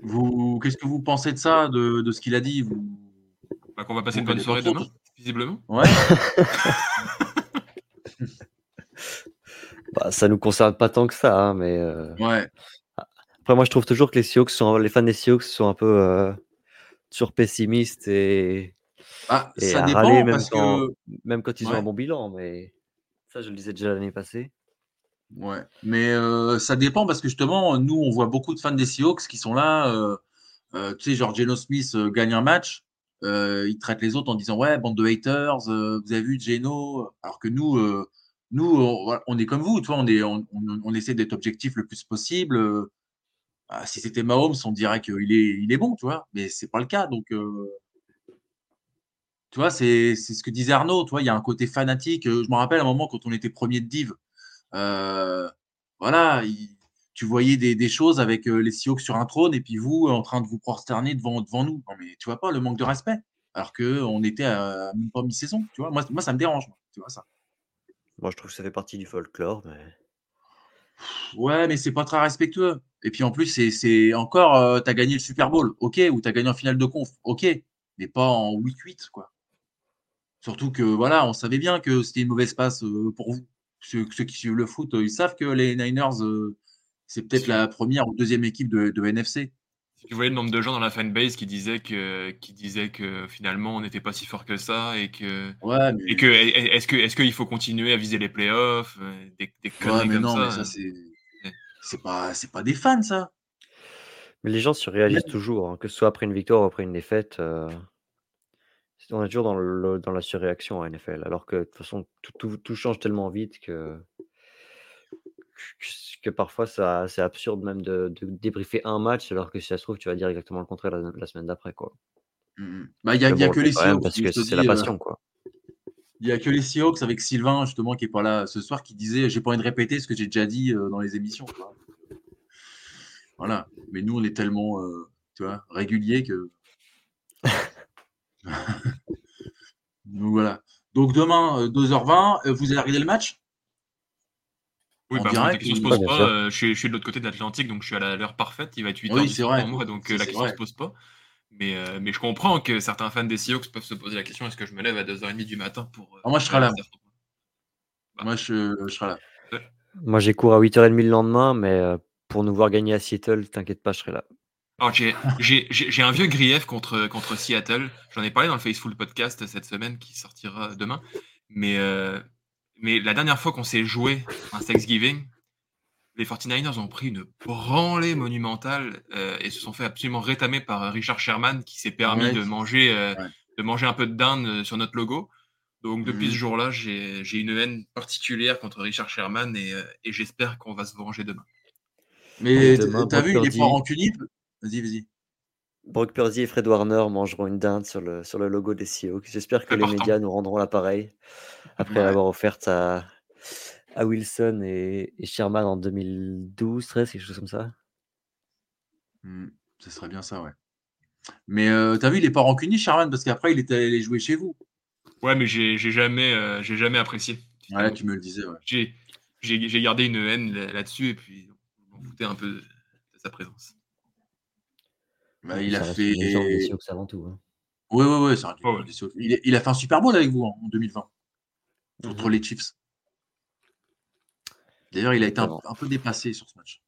[0.01, 2.84] Vous, qu'est-ce que vous pensez de ça, de, de ce qu'il a dit vous...
[3.78, 4.86] Bah, qu'on va passer Vous une bonne soirée demain,
[5.18, 5.60] visiblement.
[5.68, 5.84] Ouais.
[9.93, 11.78] Bah, ça nous concerne pas tant que ça, hein, mais.
[11.78, 12.49] euh, Ouais.
[13.41, 15.76] Après, moi, je trouve toujours que les Seahawks sont, les fans des Seahawks sont un
[15.76, 16.34] peu euh,
[17.12, 18.74] toujours pessimistes et,
[19.30, 20.93] Ah, et ça à dépend, râler même parce quand, que-
[21.26, 22.30] même quand ils ont un bon bilan.
[22.30, 22.74] Mais
[23.30, 24.51] ça, je le disais déjà l'année passée.
[25.36, 28.86] Ouais, mais euh, ça dépend parce que justement, nous, on voit beaucoup de fans des
[28.86, 29.91] Seahawks qui sont là.
[29.91, 30.15] euh,
[30.76, 32.84] euh, tu sais, genre Geno Smith gagne un match,
[33.24, 37.11] il traite les autres en disant ouais, bande de haters, vous avez vu Geno.
[37.24, 37.80] Alors que nous,
[38.51, 38.76] nous,
[39.28, 41.86] on, est comme vous, tu vois, on est, on, on- on essaie d'être objectif le
[41.88, 42.57] plus possible.
[42.57, 42.91] euh,
[43.69, 46.67] ah, si c'était Mahomes, on dirait qu'il est, il est bon, tu vois, mais c'est
[46.69, 47.07] pas le cas.
[47.07, 47.26] Donc,
[49.54, 51.06] tu vois, c'est ce que disait Arnaud.
[51.06, 52.28] Tu vois, il y a un côté fanatique.
[52.28, 54.14] Euh, Je me rappelle un moment quand on était premier de div.
[54.76, 55.49] Euh,
[55.99, 56.70] voilà, il-
[57.16, 60.08] tu voyais des, des choses avec euh, les Seahawks sur un trône et puis vous
[60.10, 61.84] en train de vous prosterner devant, devant nous.
[61.89, 63.18] Non, mais tu vois pas le manque de respect.
[63.56, 65.64] Alors que on était à, même pas mi-saison.
[65.76, 66.68] Tu vois, moi, moi ça me dérange.
[66.70, 67.26] moi, tu vois ça.
[68.20, 69.64] Moi, je trouve que ça fait partie du folklore.
[69.66, 69.80] Mais...
[71.36, 72.82] Ouais, mais c'est pas très respectueux.
[73.04, 76.32] Et puis en plus, c'est- encore, euh, t'as gagné le Super Bowl, ok, ou t'as
[76.32, 77.45] gagné en finale de conf, ok,
[77.97, 79.32] mais pas en week 8, quoi.
[80.43, 83.47] Surtout que voilà, on savait bien que c'était une mauvaise passe euh, pour vous.
[83.79, 86.57] Ceux, ceux qui suivent le foot, euh, ils savent que les Niners, euh,
[87.07, 89.53] c'est peut-être la première ou deuxième équipe de, de NFC.
[89.95, 92.89] Si tu voyais le nombre de gens dans la fanbase qui disaient que, qui disaient
[92.89, 96.25] que finalement on n'était pas si fort que ça et que, Ouais, mais- et que
[96.25, 98.97] est-ce que est-ce qu'il faut continuer à viser les playoffs,
[99.39, 100.45] des, des Ouais, mais comme non, ça.
[100.45, 100.93] mais ça, c'est.
[101.85, 103.31] C'est pas, c'est pas des fans, ça.
[104.43, 106.91] Mais les gens surréalisent toujours, hein, que ce soit après une victoire ou après une
[106.93, 107.37] défaite.
[107.39, 107.69] euh,
[109.12, 112.06] On est toujours dans, le- dans la surréaction en NFL, alors que de toute façon,
[112.22, 113.97] tout, tout- tout change tellement vite que,
[116.22, 119.78] que, parfois ça- c'est absurde même de, de débriefer un match, alors que si ça
[119.78, 121.74] se trouve, tu vas dire exactement le contraire la, la semaine d'après.
[121.74, 121.93] quoi.
[122.58, 122.89] Mhm.
[123.04, 124.04] Bah, il y a, Mais il y a bon, que les Seahawks.
[124.04, 125.20] Parce que c'est la passion, quoi.
[126.22, 128.82] Il y a que les Seahawks avec Sylvain, justement, qui est pas là ce soir,
[128.84, 131.16] qui disait J'ai pas envie de répéter ce que j'ai déjà dit euh, dans les
[131.18, 131.45] émissions.
[133.38, 133.68] Voilà.
[133.91, 136.49] Mais nous, on est tellement euh, tu vois, réguliers que.
[140.05, 140.61] Donc voilà.
[140.93, 143.39] Donc demain, euh, 2h20, euh, vous allez regarder le match?
[145.09, 146.21] Oui, En bah, direct, la question se ou- pose pas.
[146.21, 148.15] euh, je, suis, je suis de l'autre côté de l'Atlantique, donc je suis à la-
[148.15, 148.73] l'heure parfaite.
[148.77, 149.59] Il va être 8 Oui, h c'est vrai.
[149.61, 150.49] pour moi, donc euh, la question vrai.
[150.51, 150.93] se pose pas.
[151.51, 154.47] Mais, euh, mais je comprends que certains fans des Seahawks peuvent se poser la question
[154.47, 156.15] est-ce que je me lève à 2h30 du matin pour.
[156.17, 156.69] euh, Ah, moi, je serai là.
[156.71, 156.83] ça
[158.23, 159.19] Moi, je, je serai là.
[160.03, 163.47] Moi, j'ai cours à 8h30 le lendemain, mais euh, pour nous voir gagner à Seattle,
[163.49, 164.23] t'inquiète pas, je serai là.
[164.84, 167.89] Alors, j'ai- j'ai j'ai- j'ai un vieux grief contre, contre Seattle.
[168.13, 171.01] J'en ai parlé dans le Faceful podcast cette semaine qui sortira demain.
[171.47, 172.19] Mais, euh,
[172.81, 175.25] mais la dernière fois qu'on s'est joué un Thanksgiving,
[176.17, 180.91] les 49ers ont pris une branlée monumentale euh, et se sont fait absolument rétamer par
[180.91, 182.34] Richard Sherman qui s'est permis Ouais.
[182.34, 183.29] de, manger, euh, Ouais.
[183.57, 185.29] de manger un peu de dinde sur notre logo.
[185.81, 186.31] Donc depuis Mhm.
[186.34, 189.71] ce jour-là, j'ai j'ai une haine particulière contre Richard Sherman et,
[190.03, 191.45] et j'espère qu'on va se venger demain.
[192.41, 194.11] Mais demain, t'as vu, il est pas rancunier.
[194.64, 195.07] Vas-y, vas-y.
[195.86, 199.28] Brock Purdy et Fred Warner mangeront une dinde sur le, sur le logo des Seahawks.
[199.30, 199.99] J'espère que les Important.
[199.99, 201.14] médias nous rendront l'appareil
[201.78, 202.05] après Ouais.
[202.05, 203.05] l'avoir offerte à,
[203.95, 207.74] à Wilson et, et Sherman en 2012, 13, quelque chose comme ça.
[209.24, 209.47] Hmm,
[209.80, 210.51] Ce serait bien ça, ouais.
[211.47, 214.20] Mais euh, t'as vu, il est pas rancunier, Sherman, parce qu'après, il était allé jouer
[214.20, 214.55] chez vous.
[215.22, 217.39] Ouais, mais j'ai jamais, euh, j'ai jamais apprécié.
[217.72, 218.57] Ouais, tu me le disais, ouais.
[219.41, 221.49] J'ai gardé une haine là- là-dessus et puis
[221.93, 222.64] on foutait un peu de
[223.22, 223.76] sa présence.
[225.43, 226.13] Bah, il ça a fait.
[226.13, 227.25] des avant tout.
[227.27, 227.39] hein.
[227.91, 228.83] Ouais, ouais, c'est un ouais.
[229.17, 231.07] il, il a fait un Super Bowl avec vous en 2020
[232.03, 232.71] contre les Chiefs.
[234.91, 236.81] D'ailleurs, il a été un, peu dépassé sur ce match.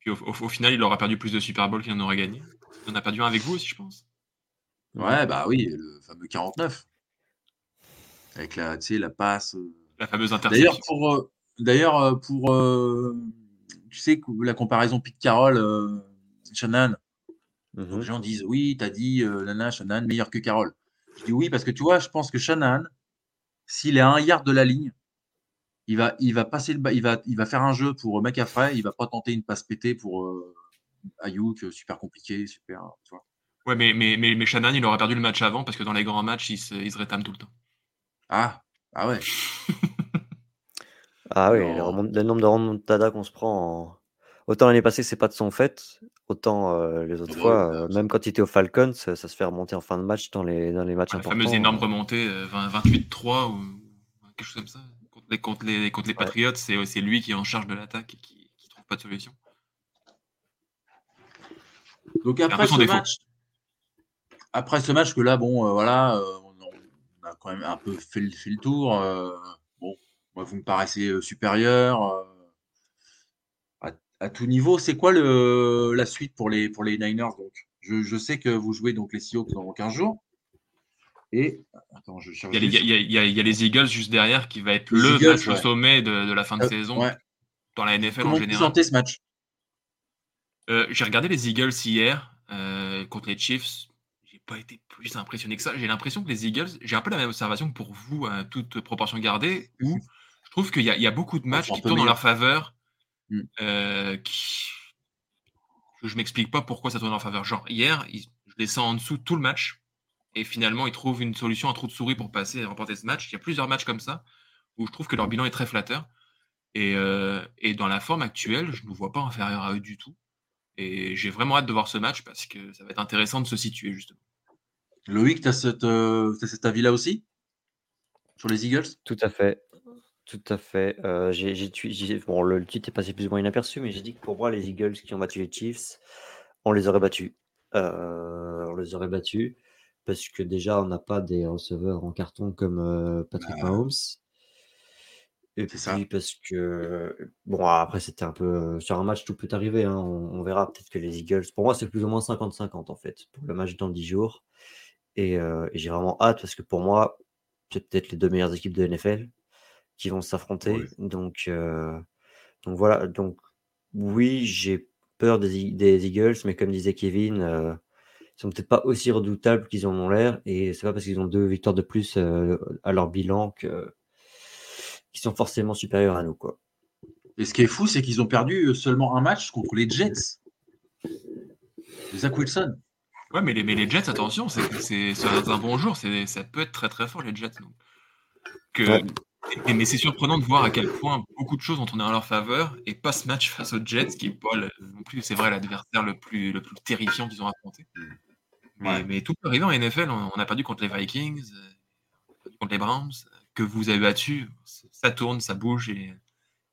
[0.00, 2.16] Puis au, au- au final, il aura perdu plus de Super Bowl qu'il en aurait
[2.16, 2.42] gagné.
[2.86, 4.06] Il en a perdu un avec vous aussi, je pense.
[4.94, 6.86] Ouais, bah oui, le fameux 49.
[8.36, 9.54] Avec la, tu sais, la passe.
[9.54, 9.72] euh.
[9.98, 10.80] La fameuse D'ailleurs, interception.
[10.86, 13.14] pour, euh, d'ailleurs, euh, pour euh,
[13.90, 16.00] tu sais, la comparaison Pete Carroll, euh,
[16.52, 16.94] Shannon,
[17.74, 17.98] Mhm.
[17.98, 20.72] les gens disent oui, t'as dit euh, Nana, Shannon, meilleur que Carroll.
[21.18, 22.84] Je dis oui, parce que tu vois, je pense que Shannon,
[23.66, 24.92] s'il est à un yard de la ligne,
[25.86, 28.76] il va, il va passer le il va, il va faire un jeu pour McAfee,
[28.76, 30.54] il va pas tenter une passe pétée pour euh,
[31.20, 33.26] Ayuk, euh, super compliqué, super, tu vois.
[33.66, 35.92] Ouais, mais, mais, mais, mais Shannon, il aurait perdu le match avant parce que dans
[35.92, 37.52] les grands matchs, il se, il se rétame tout le temps.
[38.30, 38.62] Ah,
[38.94, 39.20] ah ouais.
[41.30, 43.99] Ah oui, le, le nombre de remontadas qu'on se prend en...
[44.50, 47.76] Autant l'année passée, c'est pas de son fait, autant euh, les autres Ouais, fois, ouais,
[47.76, 50.02] euh, même quand il était au Falcons, ça, ça se fait remonter en fin de
[50.02, 51.38] match dans les, dans les matchs La importants.
[51.38, 51.80] fameuse énorme euh.
[51.82, 53.60] remontée, euh, 20 28-3 ou
[54.36, 54.80] quelque chose comme ça.
[55.12, 56.24] Contre les, contre les, contre les Ouais.
[56.24, 58.96] Patriots, c'est c'est lui qui est en charge de l'attaque et qui, qui trouve pas
[58.96, 59.30] de solution.
[62.24, 62.92] Donc après ce défaut.
[62.94, 63.18] match,
[64.52, 67.92] après ce match que là, bon, euh, voilà, euh, on, a quand même un peu
[67.92, 69.00] fait le, fait le tour.
[69.00, 69.30] euh,
[69.80, 69.94] bon,
[70.34, 72.24] moi, vous me paraissez euh, supérieur euh,
[74.20, 74.78] à, tout niveau.
[74.78, 77.52] C'est quoi le, la suite pour les, pour les Niners donc?
[77.80, 80.22] Je, je sais que vous jouez donc les Seahawks dans 15 jours.
[81.32, 81.62] Et
[81.94, 82.54] attends, je cherche.
[82.54, 83.86] Il y, a les, il y a- il y a- il y a les Eagles
[83.86, 86.56] juste derrière qui va être Les le Eagles, match au sommet de, de la fin
[86.58, 87.16] de Euh, saison ouais.
[87.76, 88.64] dans la NFL Comment en vous général.
[88.66, 89.18] sentez ce match?
[90.68, 93.86] Euh, j'ai regardé les Eagles hier euh, contre les Chiefs.
[94.24, 95.72] J'ai pas été plus impressionné que ça.
[95.76, 98.44] J'ai l'impression que les Eagles, j'ai un peu la même observation que pour vous, à
[98.44, 99.98] toute proportion gardée, où
[100.44, 102.18] je trouve qu'il y, a- il y a beaucoup de matchs qui tournent en leur
[102.18, 102.74] faveur.
[103.30, 103.40] Mm.
[103.60, 104.66] euh, qui...
[106.02, 107.44] Je m'explique pas pourquoi ça tourne en faveur.
[107.44, 109.82] Genre, hier, je les sens en dessous tout le match.
[110.34, 113.04] Et finalement, ils trouvent une solution, un trou de souris pour passer et remporter ce
[113.04, 113.28] match.
[113.28, 114.24] Il y a plusieurs matchs comme ça
[114.78, 116.08] où je trouve que leur bilan est très flatteur.
[116.74, 119.80] Et, euh, et dans la forme actuelle, je ne me vois pas inférieur à eux
[119.80, 120.16] du tout.
[120.76, 123.46] Et j'ai vraiment hâte de voir ce match parce que ça va être intéressant de
[123.46, 124.20] se situer, justement.
[125.06, 127.24] Loïc, tu as, cette, euh, t'as cet avis-là aussi?
[128.36, 128.86] Sur les Eagles?
[129.04, 129.60] Tout à fait.
[130.30, 130.96] Tout à fait.
[131.04, 133.80] Euh, j'ai, j'ai tu- j'ai- bon, le, le titre est passé plus ou moins inaperçu,
[133.80, 135.98] mais j'ai dit que pour moi, les Eagles qui ont battu les Chiefs,
[136.64, 137.32] on les aurait battus.
[137.74, 139.56] Euh, on les aurait battus
[140.04, 143.64] parce que déjà, on n'a pas des receveurs en carton comme euh, Patrick Ah.
[143.64, 143.90] Mahomes.
[145.56, 145.94] Et C'est ça.
[145.94, 148.78] puis parce que, bon, après, c'était un peu.
[148.80, 149.84] Sur un match, tout peut arriver.
[149.84, 151.44] hein, on, on verra peut-être que les Eagles.
[151.54, 154.44] Pour moi, c'est plus ou moins 50-50 en fait, pour le match dans 10 jours.
[155.16, 157.18] Et, euh, et j'ai vraiment hâte parce que pour moi,
[157.72, 159.28] c'est peut-être les deux meilleures équipes de NFL
[160.00, 160.86] qui vont s'affronter.
[160.98, 161.98] Donc, euh,
[162.64, 163.06] donc voilà.
[163.06, 163.36] Donc,
[163.94, 164.88] oui, j'ai
[165.18, 167.74] peur des, des Eagles, mais comme disait Kevin, euh,
[168.20, 170.40] ils sont peut-être pas aussi redoutables qu'ils en ont l'air.
[170.46, 173.92] Et c'est pas parce qu'ils ont deux victoires de plus euh, à leur bilan que
[175.12, 176.58] qu'ils sont forcément supérieurs à nous, quoi.
[177.36, 180.38] Et ce qui est fou, c'est qu'ils ont perdu seulement un match contre les Jets.
[182.14, 182.76] Zach Wilson.
[183.32, 184.60] Ouais, mais les, mais les Jets, attention, c'est
[185.48, 185.96] un bon jour.
[185.96, 187.60] c'est- Ça peut être très très fort, les Jets.
[187.60, 187.72] donc.
[188.72, 189.04] Que, Ouais.
[189.66, 192.10] Et- mais c'est surprenant de voir à quel point beaucoup de choses ont tourné en
[192.12, 195.22] leur faveur et pas ce match face aux Jets, qui n'est pas le- non plus,
[195.22, 197.86] c'est vrai, l'adversaire le plus, le plus terrifiant qu'ils ont affronté.
[198.78, 199.04] Mais, Ouais.
[199.04, 200.10] mais tout peut arriver en NFL.
[200.10, 201.68] On, on a perdu contre les Vikings, euh,
[202.16, 204.48] on a perdu contre les Browns, euh, que vous avez battu.
[204.64, 205.90] Ça tourne, ça bouge.
[205.90, 206.14] Et,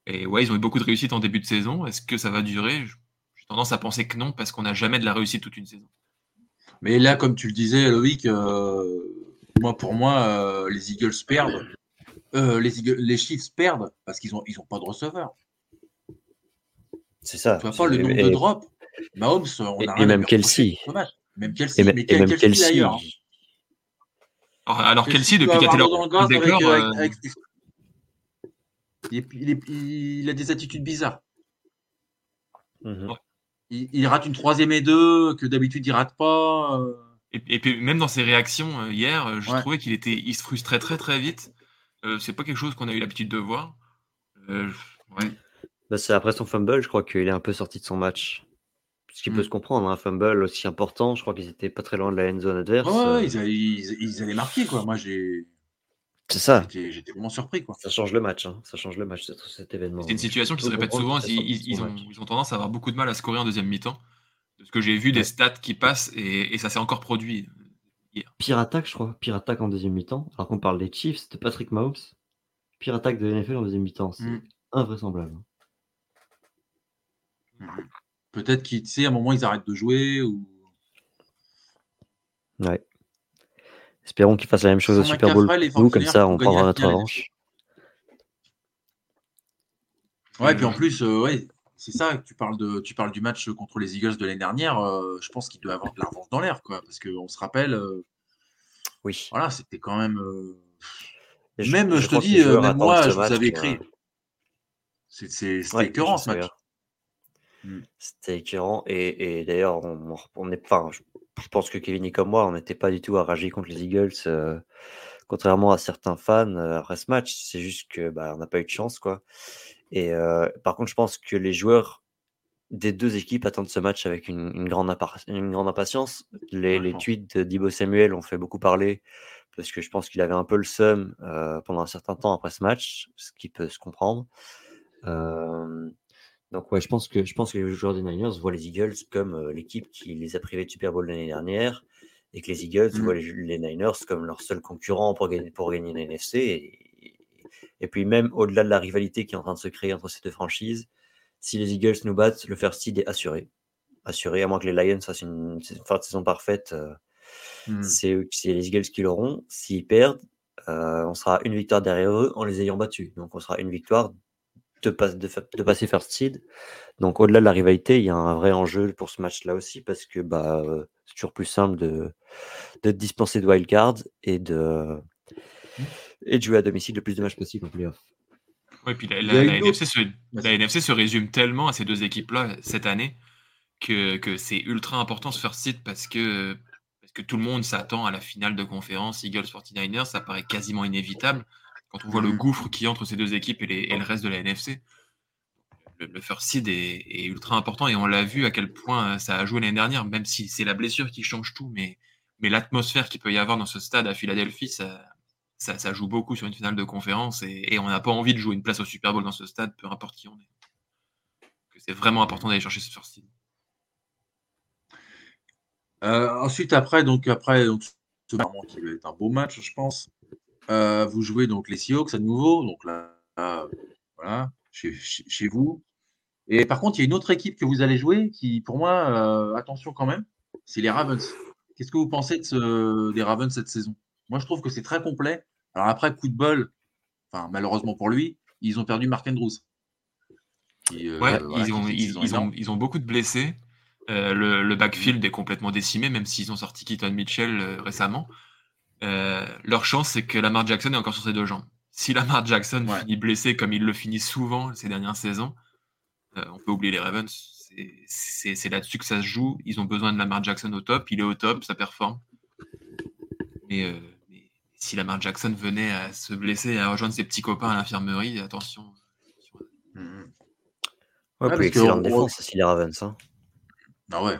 [0.05, 1.85] et ouais, ils ont eu beaucoup de réussite en début de saison.
[1.85, 2.85] Est-ce que ça va durer?
[2.85, 5.65] J'ai tendance à penser que non, parce qu'on n'a jamais de la réussite toute une
[5.65, 5.87] saison.
[6.81, 9.01] Mais là, comme tu le disais, Loïc, euh,
[9.59, 11.67] moi, pour moi, euh, les Eagles perdent
[12.35, 15.31] euh, les, les Chiefs perdent parce qu'ils n'ont ils ont pas de receveur.
[17.21, 17.57] C'est ça.
[17.57, 18.65] Tu vois pas le nombre et- de drops.
[19.15, 20.77] Mahomes, on et- a et rien à même Kelsey.
[21.37, 22.69] Même Kelsey, Et, mais et même Kelsey, Kelsey.
[22.71, 22.99] d'ailleurs.
[24.65, 25.69] Alors, alors Kelsey Kelsey, depuis qu'il
[26.97, 27.13] avec-
[29.69, 31.21] Il, a des attitudes bizarres.
[32.83, 33.13] Mhm.
[33.69, 36.79] Il, il rate une troisième et deux que d'habitude il rate pas.
[36.79, 36.93] euh.
[37.33, 39.59] Et, et puis même dans ses réactions euh, hier, je Ouais.
[39.61, 41.53] trouvais qu'il était, il se frustrait très très vite.
[42.07, 43.75] Euh, c'est pas quelque chose qu'on a eu l'habitude de voir.
[44.49, 44.69] Euh,
[45.19, 45.29] ouais.
[45.89, 48.43] Bah, c'est après son fumble, je crois qu'il est un peu sorti de son match.
[49.13, 51.81] Ce qui peut se comprendre, hein, un fumble aussi important, je crois qu'ils étaient pas
[51.81, 52.87] très loin de la end zone adverse.
[52.87, 54.85] Ouais, ouais, ils, allaient, ils- ils allaient marquer quoi.
[54.85, 55.47] Moi j'ai,
[56.29, 56.67] c'est ça.
[56.69, 57.75] j'étais vraiment surpris quoi.
[57.79, 60.03] Ça change le match, hein, ça change le match, cet, cet événement.
[60.03, 61.19] C'est une situation qui se répète souvent.
[61.21, 62.01] Ils, ont, match.
[62.11, 63.99] ils ont tendance à avoir beaucoup de mal à scorer en deuxième mi-temps.
[64.59, 67.47] De ce que j'ai vu, des stats qui passent et, et ça s'est encore produit.
[68.37, 69.15] Pire attaque, je crois.
[69.19, 70.27] Pire attaque en deuxième mi-temps.
[70.37, 71.95] Alors qu'on parle des Chiefs, c'était Patrick Mahomes.
[72.79, 74.11] Pire attaque de NFL en deuxième mi-temps.
[74.11, 74.41] C'est Mm.
[74.73, 75.35] invraisemblable.
[78.31, 80.47] Peut-être qu'ils, tu sais, à un moment ils arrêtent de jouer ou.
[82.59, 82.83] Ouais.
[84.05, 86.63] Espérons qu'il fasse la même chose au Super Bowl nous, comme 49ers ça on prendra
[86.63, 87.31] notre revanche.
[90.39, 91.47] Ouais, puis en plus, euh, ouais,
[91.77, 92.17] c'est ça.
[92.17, 94.79] Tu parles de, tu parles du match contre les Eagles de l'année dernière.
[94.79, 97.37] euh, je pense qu'il doit avoir de la revanche dans l'air, quoi, parce qu'on se
[97.37, 97.73] rappelle.
[97.73, 98.03] euh,
[99.03, 99.27] Oui.
[99.31, 100.17] Voilà, c'était quand même.
[100.19, 100.59] euh,
[101.59, 103.77] je- même, je je, te dis, même moi, je vous avais écrit.
[105.07, 106.47] C'était Ouais, écœurant ce match.
[107.63, 107.79] Mm.
[107.97, 108.83] C'était écœurant.
[108.87, 110.87] Et, et d'ailleurs, on, on est pas.
[110.91, 111.01] Je,
[111.41, 113.69] je pense que Kevin et comme moi, on n'était pas du tout à rager contre
[113.69, 114.13] les Eagles,
[115.27, 117.35] contrairement à certains fans après ce match.
[117.35, 119.23] C'est juste que bah, on n'a pas eu de chance, quoi.
[119.91, 122.03] Et euh, par contre, je pense que les joueurs
[122.71, 126.27] des deux équipes attendent ce match avec une, une grande, impar- une grande impatience.
[126.51, 129.01] Les, les tweets Dibo Samuel ont fait beaucoup parler
[129.55, 132.33] parce que je pense qu'il avait un peu le seum euh, pendant un certain temps
[132.33, 134.27] après ce match, ce qui peut se comprendre.
[135.05, 135.89] Euh,
[136.51, 138.95] Donc ouais, je pense que je pense que les joueurs des Niners voient les Eagles
[139.11, 141.83] comme l'équipe qui les a privés de Super Bowl l'année dernière
[142.33, 143.01] et que les Eagles Mm.
[143.01, 146.39] voient les, les Niners comme leur seul concurrent pour gagner, pour gagner la NFC.
[146.39, 146.86] Et,
[147.81, 150.07] et puis même au-delà de la rivalité qui est en train de se créer entre
[150.07, 150.87] ces deux franchises,
[151.39, 153.49] si les Eagles nous battent, le first seed est assuré.
[154.05, 156.73] Assuré, à moins que les Lions fassent une, fin de saison parfaite.
[156.73, 156.93] euh,
[157.67, 157.83] Mm.
[157.83, 159.43] c'est les Eagles qui l'auront.
[159.49, 160.21] S'ils perdent,
[160.69, 163.13] euh, on sera une victoire derrière eux en les ayant battus.
[163.15, 164.13] Donc on sera une victoire
[164.81, 166.41] de, pas- de, fa- de passer first seed.
[166.99, 169.81] Donc au-delà de la rivalité, il y a un vrai enjeu pour ce match-là aussi
[169.81, 172.11] parce que bah, euh, c'est toujours plus simple de,
[172.83, 175.01] de dispenser de wildcard et de,
[176.25, 177.97] et de jouer à domicile le plus de matchs possible en playoff.
[178.85, 180.43] Ouais, puis la, NFC se, Vas-y.
[180.43, 183.15] la NFC se résume tellement à ces deux équipes-là cette année
[183.79, 186.57] que, que c'est ultra important ce first seed parce que,
[187.01, 190.05] parce que tout le monde s'attend à la finale de conférence Eagles 49ers.
[190.05, 191.45] Ça paraît quasiment inévitable
[191.89, 192.37] quand on voit le Mhm.
[192.37, 194.81] gouffre qui entre ces deux équipes et, les- et le reste de la NFC.
[195.99, 199.15] Le, le first seed est, est ultra important et on l'a vu à quel point
[199.15, 201.97] euh, ça a joué l'année dernière, même si c'est la blessure qui change tout, mais,
[202.39, 205.03] mais l'atmosphère qu'il peut y avoir dans ce stade à Philadelphie, ça,
[205.57, 208.55] ça, joue beaucoup sur une finale de conférence et, on n'a pas envie de jouer
[208.55, 210.49] une place au Super Bowl dans ce stade, peu importe qui on est.
[211.77, 213.25] C'est vraiment important d'aller chercher ce first seed.
[216.03, 217.89] Euh, ensuite, après, donc, après, ce
[218.27, 220.09] qui va être un beau match, je pense.
[220.69, 223.67] Euh, vous jouez donc les Seahawks à nouveau, donc là, là,
[224.17, 225.83] voilà, chez, vous.
[226.47, 228.77] Et par contre, il y a une autre équipe que vous allez jouer qui, pour
[228.77, 230.25] moi, euh, attention quand même,
[230.65, 231.33] c'est les Ravens.
[231.75, 233.95] Qu'est-ce que vous pensez des Ravens cette saison?
[234.29, 235.45] Moi, je trouve que c'est très complet.
[235.73, 236.71] Alors après, coup de bol,
[237.31, 239.51] enfin, malheureusement pour lui, ils ont perdu Mark Andrews.
[240.85, 242.51] Qui, euh, Ouais, voilà, ils, ont, fait une ils, saison ils ont, énorme.
[242.55, 243.55] ils ont beaucoup de blessés.
[244.09, 248.27] Euh, le, le backfield est complètement décimé, même s'ils ont sorti Keaton Mitchell euh, récemment.
[249.01, 251.65] Leur chance, c'est que Lamar Jackson est encore sur ses deux jambes.
[251.91, 252.99] Si Lamar Jackson Ouais.
[253.01, 255.53] finit blessé comme il le finit souvent ces dernières saisons,
[256.35, 257.27] on peut oublier les Ravens.
[258.07, 259.57] C'est- là-dessus que ça se joue.
[259.65, 261.11] Ils ont besoin de Lamar Jackson au top.
[261.11, 262.19] Il est au top, ça performe.
[262.61, 262.65] Euh,
[263.69, 264.01] mais
[264.77, 268.39] si Lamar Jackson venait à se blesser et à rejoindre ses petits copains à l'infirmerie,
[268.39, 268.83] attention.
[269.95, 270.31] Mhm.
[271.39, 273.03] Ouais, Ouais, parce que excellente on- défense aussi les Ravens.
[273.03, 273.17] hein.
[274.11, 274.37] Ah ouais.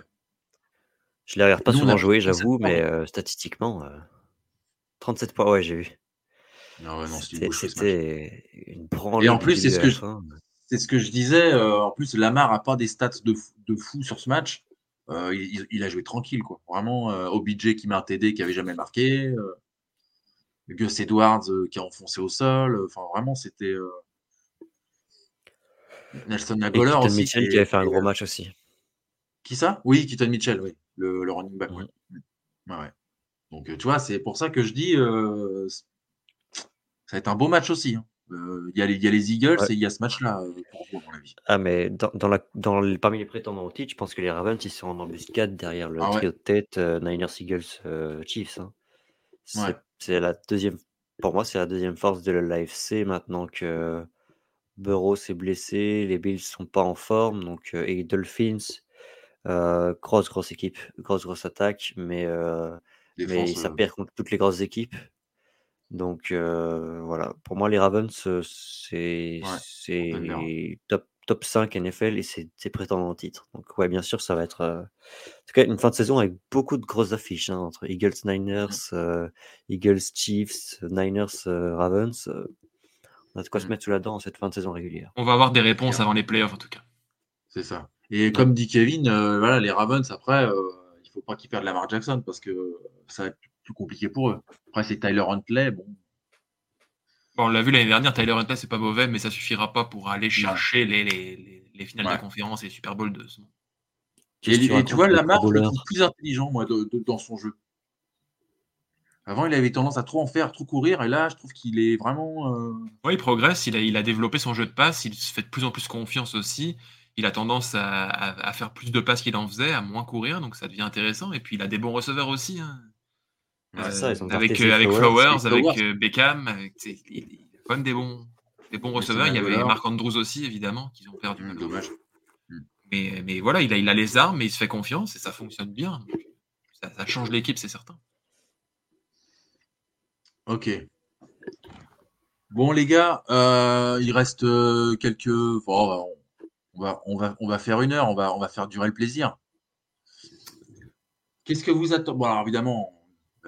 [1.26, 3.98] Je les regarde pas Nous, souvent jouer, 37 j'avoue, mais euh, statistiquement, euh,
[5.00, 5.92] 37 points, ouais, j'ai vu.
[6.86, 7.48] Ah ouais, non, c'était
[8.68, 10.00] une branlée Et en plus, c'est ce que je,
[10.68, 11.52] c'est ce que je disais.
[11.54, 14.64] euh, en plus, Lamar a pas des stats de, fou- de fou sur ce match.
[15.10, 15.34] Euh,
[15.72, 16.60] il, a joué tranquille, quoi.
[16.68, 19.34] Vraiment, euh, OBJ qui un TD qui avait jamais marqué.
[20.70, 22.76] Gus Edwards euh, qui a enfoncé au sol.
[22.76, 23.66] euh, Enfin, vraiment, c'était.
[23.66, 23.90] euh,
[26.28, 27.22] Nelson Keaton aussi.
[27.22, 28.50] Mitchell qui, qui avait fait un gros match aussi.
[29.44, 29.82] Qui ça?
[29.86, 30.76] Oui, Keaton Mitchell, oui.
[30.98, 31.84] Le, le running back, ouais.
[32.68, 32.92] Ouais, ouais.
[33.52, 34.96] Donc, tu vois, c'est pour ça que je dis.
[34.98, 36.64] euh, Ça
[37.14, 37.96] va être un beau match aussi.
[37.96, 38.06] hein.
[38.32, 40.00] Euh, Il y, a les- il y a les Eagles et il y a ce
[40.02, 40.54] match-là euh.
[41.46, 44.20] Ah, mais dans, dans la, dans les- parmi les prétendants au titre, je pense que
[44.22, 48.60] les Ravens, ils sont en embuscade derrière le Ah trio de tête Niners, Eagles, Chiefs.
[48.60, 48.74] hein.
[49.46, 49.78] C'est.
[50.00, 50.78] C'est la deuxième,
[51.22, 54.06] pour moi, c'est la deuxième force de l'AFC maintenant que
[54.78, 58.58] Burrow s'est blessé, les Bills sont pas en forme, donc euh, et les Dolphins,
[59.48, 62.78] euh, grosse grosse équipe, grosse grosse attaque, mais euh,
[63.18, 64.96] mais ça perd contre toutes les grosses équipes.
[65.92, 68.12] Donc euh, voilà, pour moi les Ravens
[68.44, 69.58] c'est Ouais,
[70.12, 70.48] Denver, ouais.
[70.48, 73.48] c'est top top 5 NFL et c'est c'est prétendant au titre.
[73.54, 76.18] Donc ouais, bien sûr, ça va être euh, en tout cas une fin de saison
[76.18, 79.28] avec beaucoup de grosses affiches hein, entre Eagles Niners, euh,
[79.70, 82.28] Eagles Chiefs, Niners euh, Ravens.
[82.30, 82.48] euh,
[83.36, 85.12] on a de quoi se mettre sous la dent en cette fin de saison régulière.
[85.16, 86.82] On va avoir des réponses avant les playoffs en tout cas.
[87.50, 87.90] C'est ça.
[88.10, 90.54] Et comme dit Kevin, euh, voilà, les Ravens, après, euh,
[91.04, 94.30] il faut pas qu'ils perdent Lamar Jackson parce que ça va être plus compliqué pour
[94.30, 94.40] eux.
[94.70, 95.72] Après, c'est Tyler Huntley.
[95.72, 95.86] Bon,
[97.38, 99.86] Bon, on l'a vu l'année dernière, Tyler Huntley, c'est pas mauvais, mais ça suffira pas
[99.86, 102.16] pour aller chercher les, les, les, les finales Ouais.
[102.16, 103.50] de conférence et les Super Bowl de ce monde.
[104.44, 107.38] Et, et tu vois, Lamar, je le trouve plus intelligent, moi, de- de- dans son
[107.38, 107.56] jeu.
[109.26, 111.80] Avant, il avait tendance à trop en faire, trop courir, et là, je trouve qu'il
[111.80, 112.56] est vraiment.
[112.56, 112.74] euh,
[113.04, 115.42] Ouais, il progresse, il a, il a développé son jeu de passe, il se fait
[115.44, 116.78] de plus en plus confiance aussi.
[117.18, 120.06] Il a tendance à, à- à faire plus de passes qu'il en faisait, à moins
[120.06, 121.34] courir, donc ça devient intéressant.
[121.34, 122.60] Et puis il a des bons receveurs aussi.
[122.62, 122.80] hein.
[123.78, 125.82] Ouais, C'est ça, ils ont avec, euh, avec Flowers, avec Flowers.
[125.82, 128.28] euh, Beckham, avec, tu sais, il, il a quand même des bons,
[128.72, 129.28] des bons receveurs.
[129.28, 129.58] Il y avait.
[129.64, 131.44] Marc Andrews aussi, évidemment, qu'ils ont perdu.
[131.44, 131.70] malheureusement.
[131.70, 131.90] dommage.
[132.92, 135.20] Mais, mais voilà, il a, il a les armes, mais il se fait confiance et
[135.20, 136.00] ça fonctionne bien.
[136.82, 137.98] Ça, ça change l'équipe, c'est certain.
[140.46, 140.70] Ok.
[142.52, 145.28] Bon, les gars, euh, il reste euh, quelques.
[145.28, 146.08] bon,
[146.76, 148.88] on, va, on, va, on va faire une heure, on va, on va faire durer
[148.88, 149.38] le plaisir.
[151.44, 152.97] Qu'est-ce que vous attendez Bon, alors évidemment,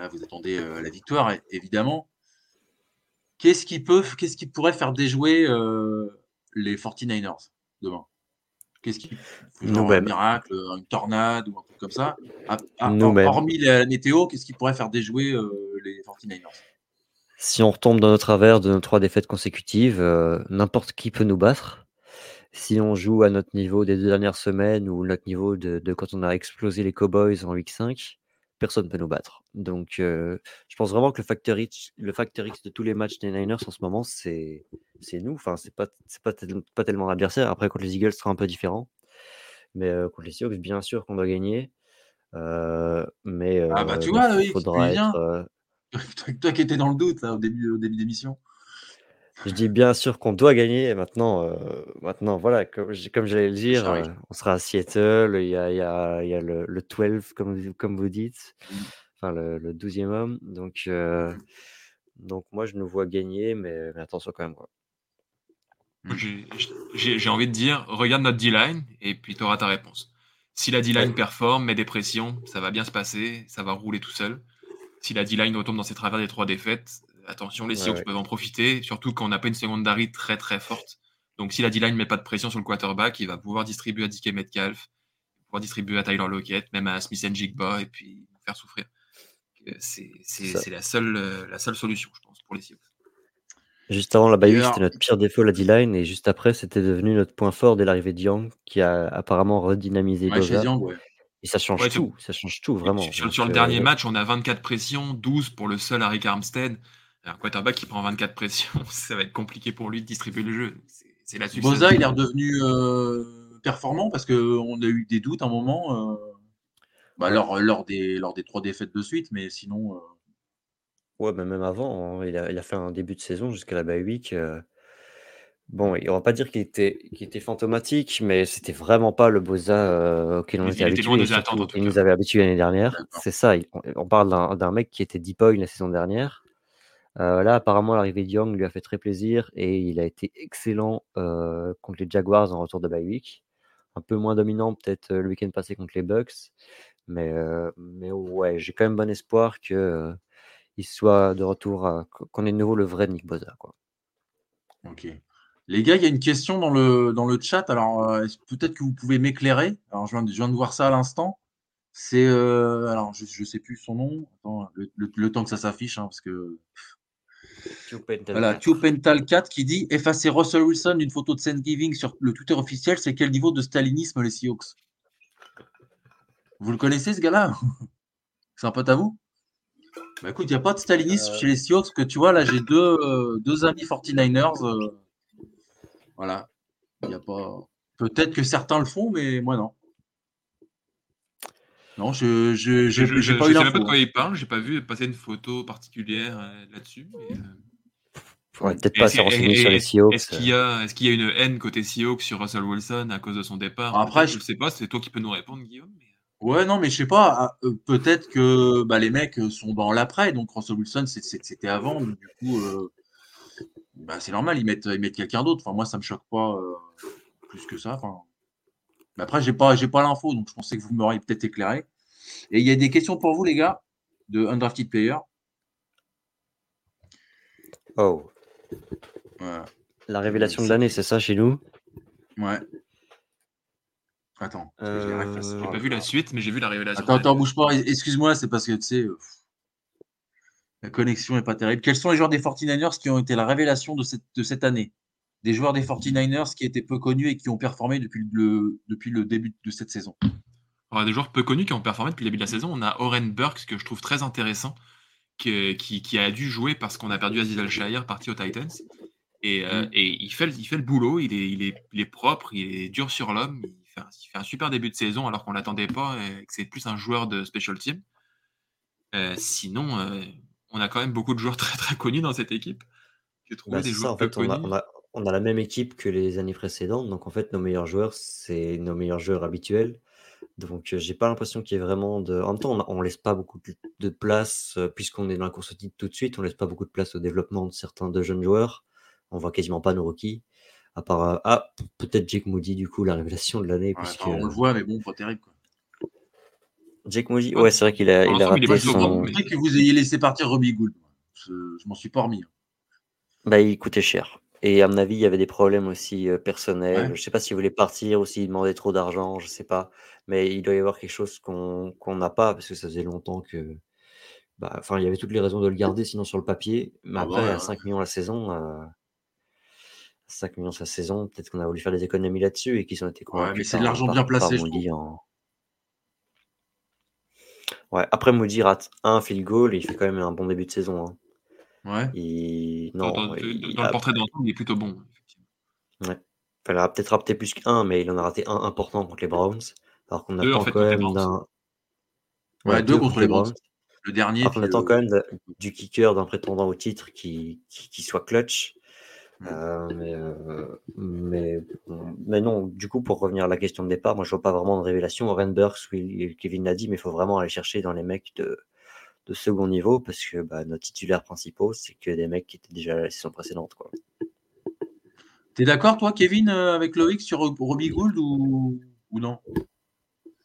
[0.07, 2.07] vous attendez euh, la victoire, évidemment.
[3.37, 6.19] Qu'est-ce qui peut, qu'est-ce qui pourrait faire déjouer euh,
[6.55, 7.49] les 49ers
[7.81, 8.05] demain?
[8.81, 9.09] Qu'est-ce qui.
[9.61, 12.15] Genre un miracle, une tornade ou un truc comme ça?
[12.47, 13.27] À- à- Nous-mêmes.
[13.27, 15.51] Hormis la météo, qu'est-ce qui pourrait faire déjouer euh,
[15.83, 16.43] les 49ers
[17.37, 21.25] Si on retombe dans nos travers de nos trois défaites consécutives, euh, n'importe qui peut
[21.25, 21.87] nous battre.
[22.51, 25.93] Si on joue à notre niveau des deux dernières semaines ou notre niveau de, de
[25.93, 28.18] quand on a explosé les Cowboys en week 5,
[28.59, 29.43] personne ne peut nous battre.
[29.55, 30.37] Donc, euh,
[30.67, 33.31] je pense vraiment que le facteur, X, le facteur X de tous les matchs des
[33.31, 34.65] Niners en ce moment, c'est
[35.01, 35.33] c'est nous.
[35.33, 37.49] Enfin, c'est pas, c'est pas, tel- pas tellement l'adversaire.
[37.49, 38.89] Après, contre les Eagles, ce sera un peu différent.
[39.75, 41.71] Mais euh, contre les Seahawks, bien sûr qu'on doit gagner.
[42.35, 45.43] Euh, mais Ah bah tu vois, faudra être, euh,
[46.17, 48.37] Toi, toi qui étais dans le doute là, au début, au début d'émission.
[49.45, 50.89] Je dis bien sûr qu'on doit gagner.
[50.89, 51.55] Et maintenant, euh,
[52.01, 55.37] maintenant voilà, comme, j'allais le dire, euh, on sera à Seattle.
[55.41, 57.95] Il y a, il y a, il y a le, le 12, comme, vous- comme
[57.97, 58.55] vous dites,
[59.15, 60.39] enfin le, le 12e homme.
[60.41, 61.33] Donc, euh,
[62.17, 64.55] donc moi, je nous vois gagner, mais, mais attention quand même.
[66.95, 70.11] J'ai- envie de dire, regarde notre D-line et puis tu auras ta réponse.
[70.53, 71.15] Si la D-line Ouais.
[71.15, 74.41] performe, met des pressions, ça va bien se passer, ça va rouler tout seul.
[75.01, 78.03] Si la D-line retombe dans ses travers des trois défaites, attention, les Seahawks ouais.
[78.03, 80.99] peuvent en profiter, surtout quand on n'a pas une seconde d'arrêt très très forte.
[81.37, 83.63] Donc si la D-line ne met pas de pression sur le quarterback, il va pouvoir
[83.63, 84.89] distribuer à DK Metcalf,
[85.45, 88.85] pouvoir distribuer à Tyler Lockett, même à Smith Jigba et puis faire souffrir.
[89.67, 92.81] Euh, C'est la seule, euh, la seule solution, je pense, pour les Seahawks.
[93.89, 95.95] Juste avant la bye Et week, alors- c'était notre pire défaut, la D-line.
[95.95, 99.61] Et juste après, c'était devenu notre point fort dès l'arrivée de Young, qui a apparemment
[99.61, 100.55] redynamisé Ouais, chez.
[100.55, 100.95] Young, ouais.
[101.41, 102.13] Et ça change Ouais, tout.
[102.19, 103.01] Ça change tout, vraiment.
[103.11, 106.77] Sur, le euh, dernier match, on a 24 pressions, 12 pour le seul Harry Armstead.
[107.25, 110.51] Un quarterback qui prend 24 pressions, ça va être compliqué pour lui de distribuer le
[110.53, 110.77] jeu.
[110.87, 115.45] C'est- ça Boza, il est redevenu euh, performant parce qu'on a eu des doutes à
[115.45, 116.15] un moment euh,
[117.17, 119.95] bah, lors, lors, des, lors des trois défaites de suite, mais sinon.
[119.95, 119.99] euh,
[121.19, 123.75] Ouais, mais même avant, hein, il a, il a fait un début de saison jusqu'à
[123.75, 124.33] la bye week.
[124.33, 124.59] euh,
[125.67, 129.39] Bon, on va pas dire qu'il était, qu'il était fantomatique, mais c'était vraiment pas le
[129.39, 131.35] Boza euh, auquel on Il- était il était loin habitué,
[131.83, 131.85] cas.
[131.85, 132.97] nous avait habitués l'année dernière.
[133.11, 136.43] C'est ça, il- on, parle d'un d'un mec qui était deep oil la saison dernière.
[137.17, 140.31] Euh, là, apparemment, l'arrivée de Young lui a fait très plaisir et il a été
[140.35, 143.43] excellent euh, contre les Jaguars en retour de bye week.
[143.95, 146.51] Un peu moins dominant peut-être euh, le week-end passé contre les Bucks,
[147.07, 147.33] mais,
[147.75, 150.15] mais ouais, j'ai quand même bon espoir que
[150.81, 153.55] soit de retour, qu'on ait de nouveau le vrai Nick Boza.
[154.87, 155.07] Ok.
[155.67, 157.69] Les gars, il y a une question dans le, dans le chat.
[157.69, 158.07] Alors,
[158.47, 159.77] peut-être que vous pouvez m'éclairer?
[159.91, 161.39] Alors, je viens, de, voir ça à l'instant.
[161.91, 162.27] C'est.
[162.27, 164.27] alors, je ne sais plus son nom.
[164.39, 166.59] Attends, le temps que ça s'affiche, hein, parce que.
[168.29, 172.53] Voilà, Pental 4 qui dit effacer Russell Wilson d'une photo de Thanksgiving sur le Twitter
[172.53, 174.75] officiel, c'est quel niveau de stalinisme les Seahawks?
[176.59, 177.53] Vous le connaissez ce gars-là?
[178.55, 179.17] C'est un pote à vous?
[180.21, 182.33] Bah écoute, il n'y a pas de stalinisme chez les Seahawks, parce que tu vois,
[182.33, 184.65] là, j'ai deux, euh, deux amis 49ers.
[184.65, 184.99] euh,
[186.17, 186.49] voilà.
[187.03, 187.59] Il a pas.
[187.95, 189.71] Peut-être que certains le font, mais moi non.
[191.99, 194.59] Non, je Je j'ai ne pas sais même pas de quoi il parle, j'ai pas
[194.59, 197.07] vu passer une photo particulière euh, là-dessus.
[197.13, 198.21] mais, euh,
[198.53, 200.13] Faudrait peut-être pas est-ce- se renseigner et- sur les Seahawks.
[200.13, 203.09] Est-ce qu'il y, a- est-ce qu'il y a une haine côté Seahawks sur Russell Wilson
[203.11, 203.97] à cause de son départ?
[203.97, 205.91] Après, je ne sais pas, c'est toi qui peux nous répondre, Guillaume.
[205.97, 206.05] mais-
[206.41, 207.35] Ouais, non, mais je sais pas.
[207.37, 211.21] ah, euh, Peut-être que bah, les mecs euh, sont dans l'après, donc Russell Wilson, c'est-
[211.23, 211.99] c'est- c'était avant.
[211.99, 212.89] donc du coup, euh,
[213.95, 215.63] bah, c'est normal, ils mettent, ils mettent quelqu'un d'autre.
[215.65, 216.75] Enfin, moi, ça me choque pas euh,
[217.49, 217.95] plus que ça.
[217.95, 218.19] Enfin,
[219.19, 221.85] mais après, j'ai pas, j'ai pas l'info, donc je pensais que vous m'auriez peut-être éclairé.
[222.51, 223.81] Et il y a des questions pour vous, les gars,
[224.29, 225.17] de undrafted player.
[227.97, 228.31] Oh,
[229.39, 229.65] Voilà.
[230.07, 231.59] la révélation de l'année, c'est ça chez nous?
[232.37, 232.59] Ouais.
[234.39, 234.73] Attends.
[234.81, 237.03] Euh, J'ai pas pas vu la suite, mais j'ai vu la révélation.
[237.03, 237.71] Attends, attends, bouge pas.
[237.73, 239.17] Excuse-moi, c'est parce que tu sais, euh,
[240.81, 241.81] la connexion est pas terrible.
[241.81, 244.63] Quels sont les joueurs des 49ers qui ont été la révélation de cette, de cette
[244.63, 244.93] année?
[245.43, 249.09] Des joueurs des 49ers qui étaient peu connus et qui ont performé depuis le, depuis
[249.09, 250.15] le début de cette saison.
[250.91, 252.69] Alors, des joueurs peu connus qui ont performé depuis le début de la saison.
[252.73, 254.75] On a Oren Burks, que je trouve très intéressant,
[255.37, 258.67] qui, qui, qui a dû jouer parce qu'on a perdu Aziz Al-Shahir, parti aux Titans.
[259.41, 259.89] Et, euh, Mm.
[259.93, 262.53] et il, fait, le- il fait le boulot, il est, il, est, il est propre,
[262.53, 263.61] il est dur sur l'homme.
[263.63, 266.17] Il, fait un- il fait un super début de saison alors qu'on ne l'attendait pas
[266.21, 268.01] et que c'est plus un joueur de special team.
[269.15, 270.21] Euh, sinon, euh,
[270.71, 272.83] on a quand même beaucoup de joueurs très très connus dans cette équipe.
[273.49, 274.65] J'ai trouvé Bah, des ça, en peu fait, on a, connus.
[274.67, 274.83] on, a,
[275.19, 277.09] on a la même équipe que les années précédentes.
[277.09, 279.97] Donc, en fait, nos meilleurs joueurs, c'est nos meilleurs joueurs habituels.
[280.57, 282.41] Donc, euh, j'ai pas l'impression qu'il y ait vraiment de.
[282.41, 283.59] En même temps, on, on laisse pas beaucoup
[283.99, 286.53] de, place, euh, puisqu'on est dans la course au titre tout de suite, on laisse
[286.53, 288.83] pas beaucoup de place au développement de certains de jeunes joueurs.
[289.31, 290.41] On voit quasiment pas nos rookies.
[290.95, 291.21] À part.
[291.21, 294.21] euh, ah, peut-être Jake Moody, du coup, la révélation de l'année, Ouais, puisque.
[294.21, 295.41] enfin, on le voit, mais bon, pas terrible.
[295.41, 295.53] Quoi.
[297.07, 299.23] Jake Moody, Ouais, c'est vrai qu'il a, il a il raté bon, son.
[299.25, 300.93] que vous ayez laissé partir Robbie Gould.
[301.33, 302.43] Je, je m'en suis pas remis.
[302.43, 302.49] hein.
[303.45, 304.39] Bah, il coûtait cher.
[304.61, 307.09] Et à mon avis, il y avait des problèmes aussi euh, personnels.
[307.09, 307.15] Ouais.
[307.15, 309.89] Je sais pas s'il voulait partir ou s'il demandait trop d'argent, je sais pas.
[310.27, 313.03] Mais il doit y avoir quelque chose qu'on qu'on n'a pas, parce que ça faisait
[313.03, 313.77] longtemps que.
[314.59, 316.93] Bah, enfin, il y avait toutes les raisons de le garder, sinon sur le papier.
[317.03, 317.59] Mais Ah après, ouais, à ouais.
[317.59, 318.85] 5 millions la saison, euh,
[320.27, 323.09] 5 millions la saison, peut-être qu'on a voulu faire des économies là-dessus et qu'ils ont
[323.09, 324.93] été Ouais, convaincus mais c'est de par- l'argent bien par placé, je Moody trouve.
[324.99, 325.21] en-
[327.91, 330.65] Ouais, après Moody rate un field goal et il fait quand même un bon début
[330.65, 331.05] de saison.
[331.05, 331.17] hein.
[331.85, 332.09] Ouais.
[332.13, 332.91] Il...
[332.93, 334.97] Dans, Non, dans- il- dans le portrait d'ensemble, il est plutôt bon.
[336.01, 336.09] Ouais.
[336.09, 339.05] Enfin, il en a peut-être raté plus qu'un, mais il en a raté un important
[339.05, 339.59] contre les Browns.
[340.09, 341.45] Alors qu'on Deux, en attend fait, quand même d'un.
[342.65, 343.53] Ouais, deux contre les Browns.
[344.03, 344.41] Le dernier.
[344.41, 345.23] Alors qu'on puis attend le- quand même
[345.59, 348.75] du kicker, d'un prétendant au titre qui, qui, qui soit clutch.
[349.39, 349.47] Mm.
[349.51, 350.65] Euh, mais, euh,
[350.97, 351.63] mais,
[352.25, 354.51] mais non, du coup, pour revenir à la question de départ, moi je vois pas
[354.51, 355.29] vraiment de révélation.
[355.29, 358.33] Oren Burks, oui, Kevin l'a dit, mais il faut vraiment aller chercher dans les mecs
[358.35, 358.59] de,
[359.25, 362.73] de second niveau parce que bah, nos titulaires principaux, c'est que des mecs qui étaient
[362.73, 363.73] déjà à la saison précédente.
[363.75, 363.91] Quoi.
[365.55, 368.79] T'es d'accord, toi, Kevin, euh, avec Loïc sur Robbie Gould ou,
[369.11, 369.39] ou non?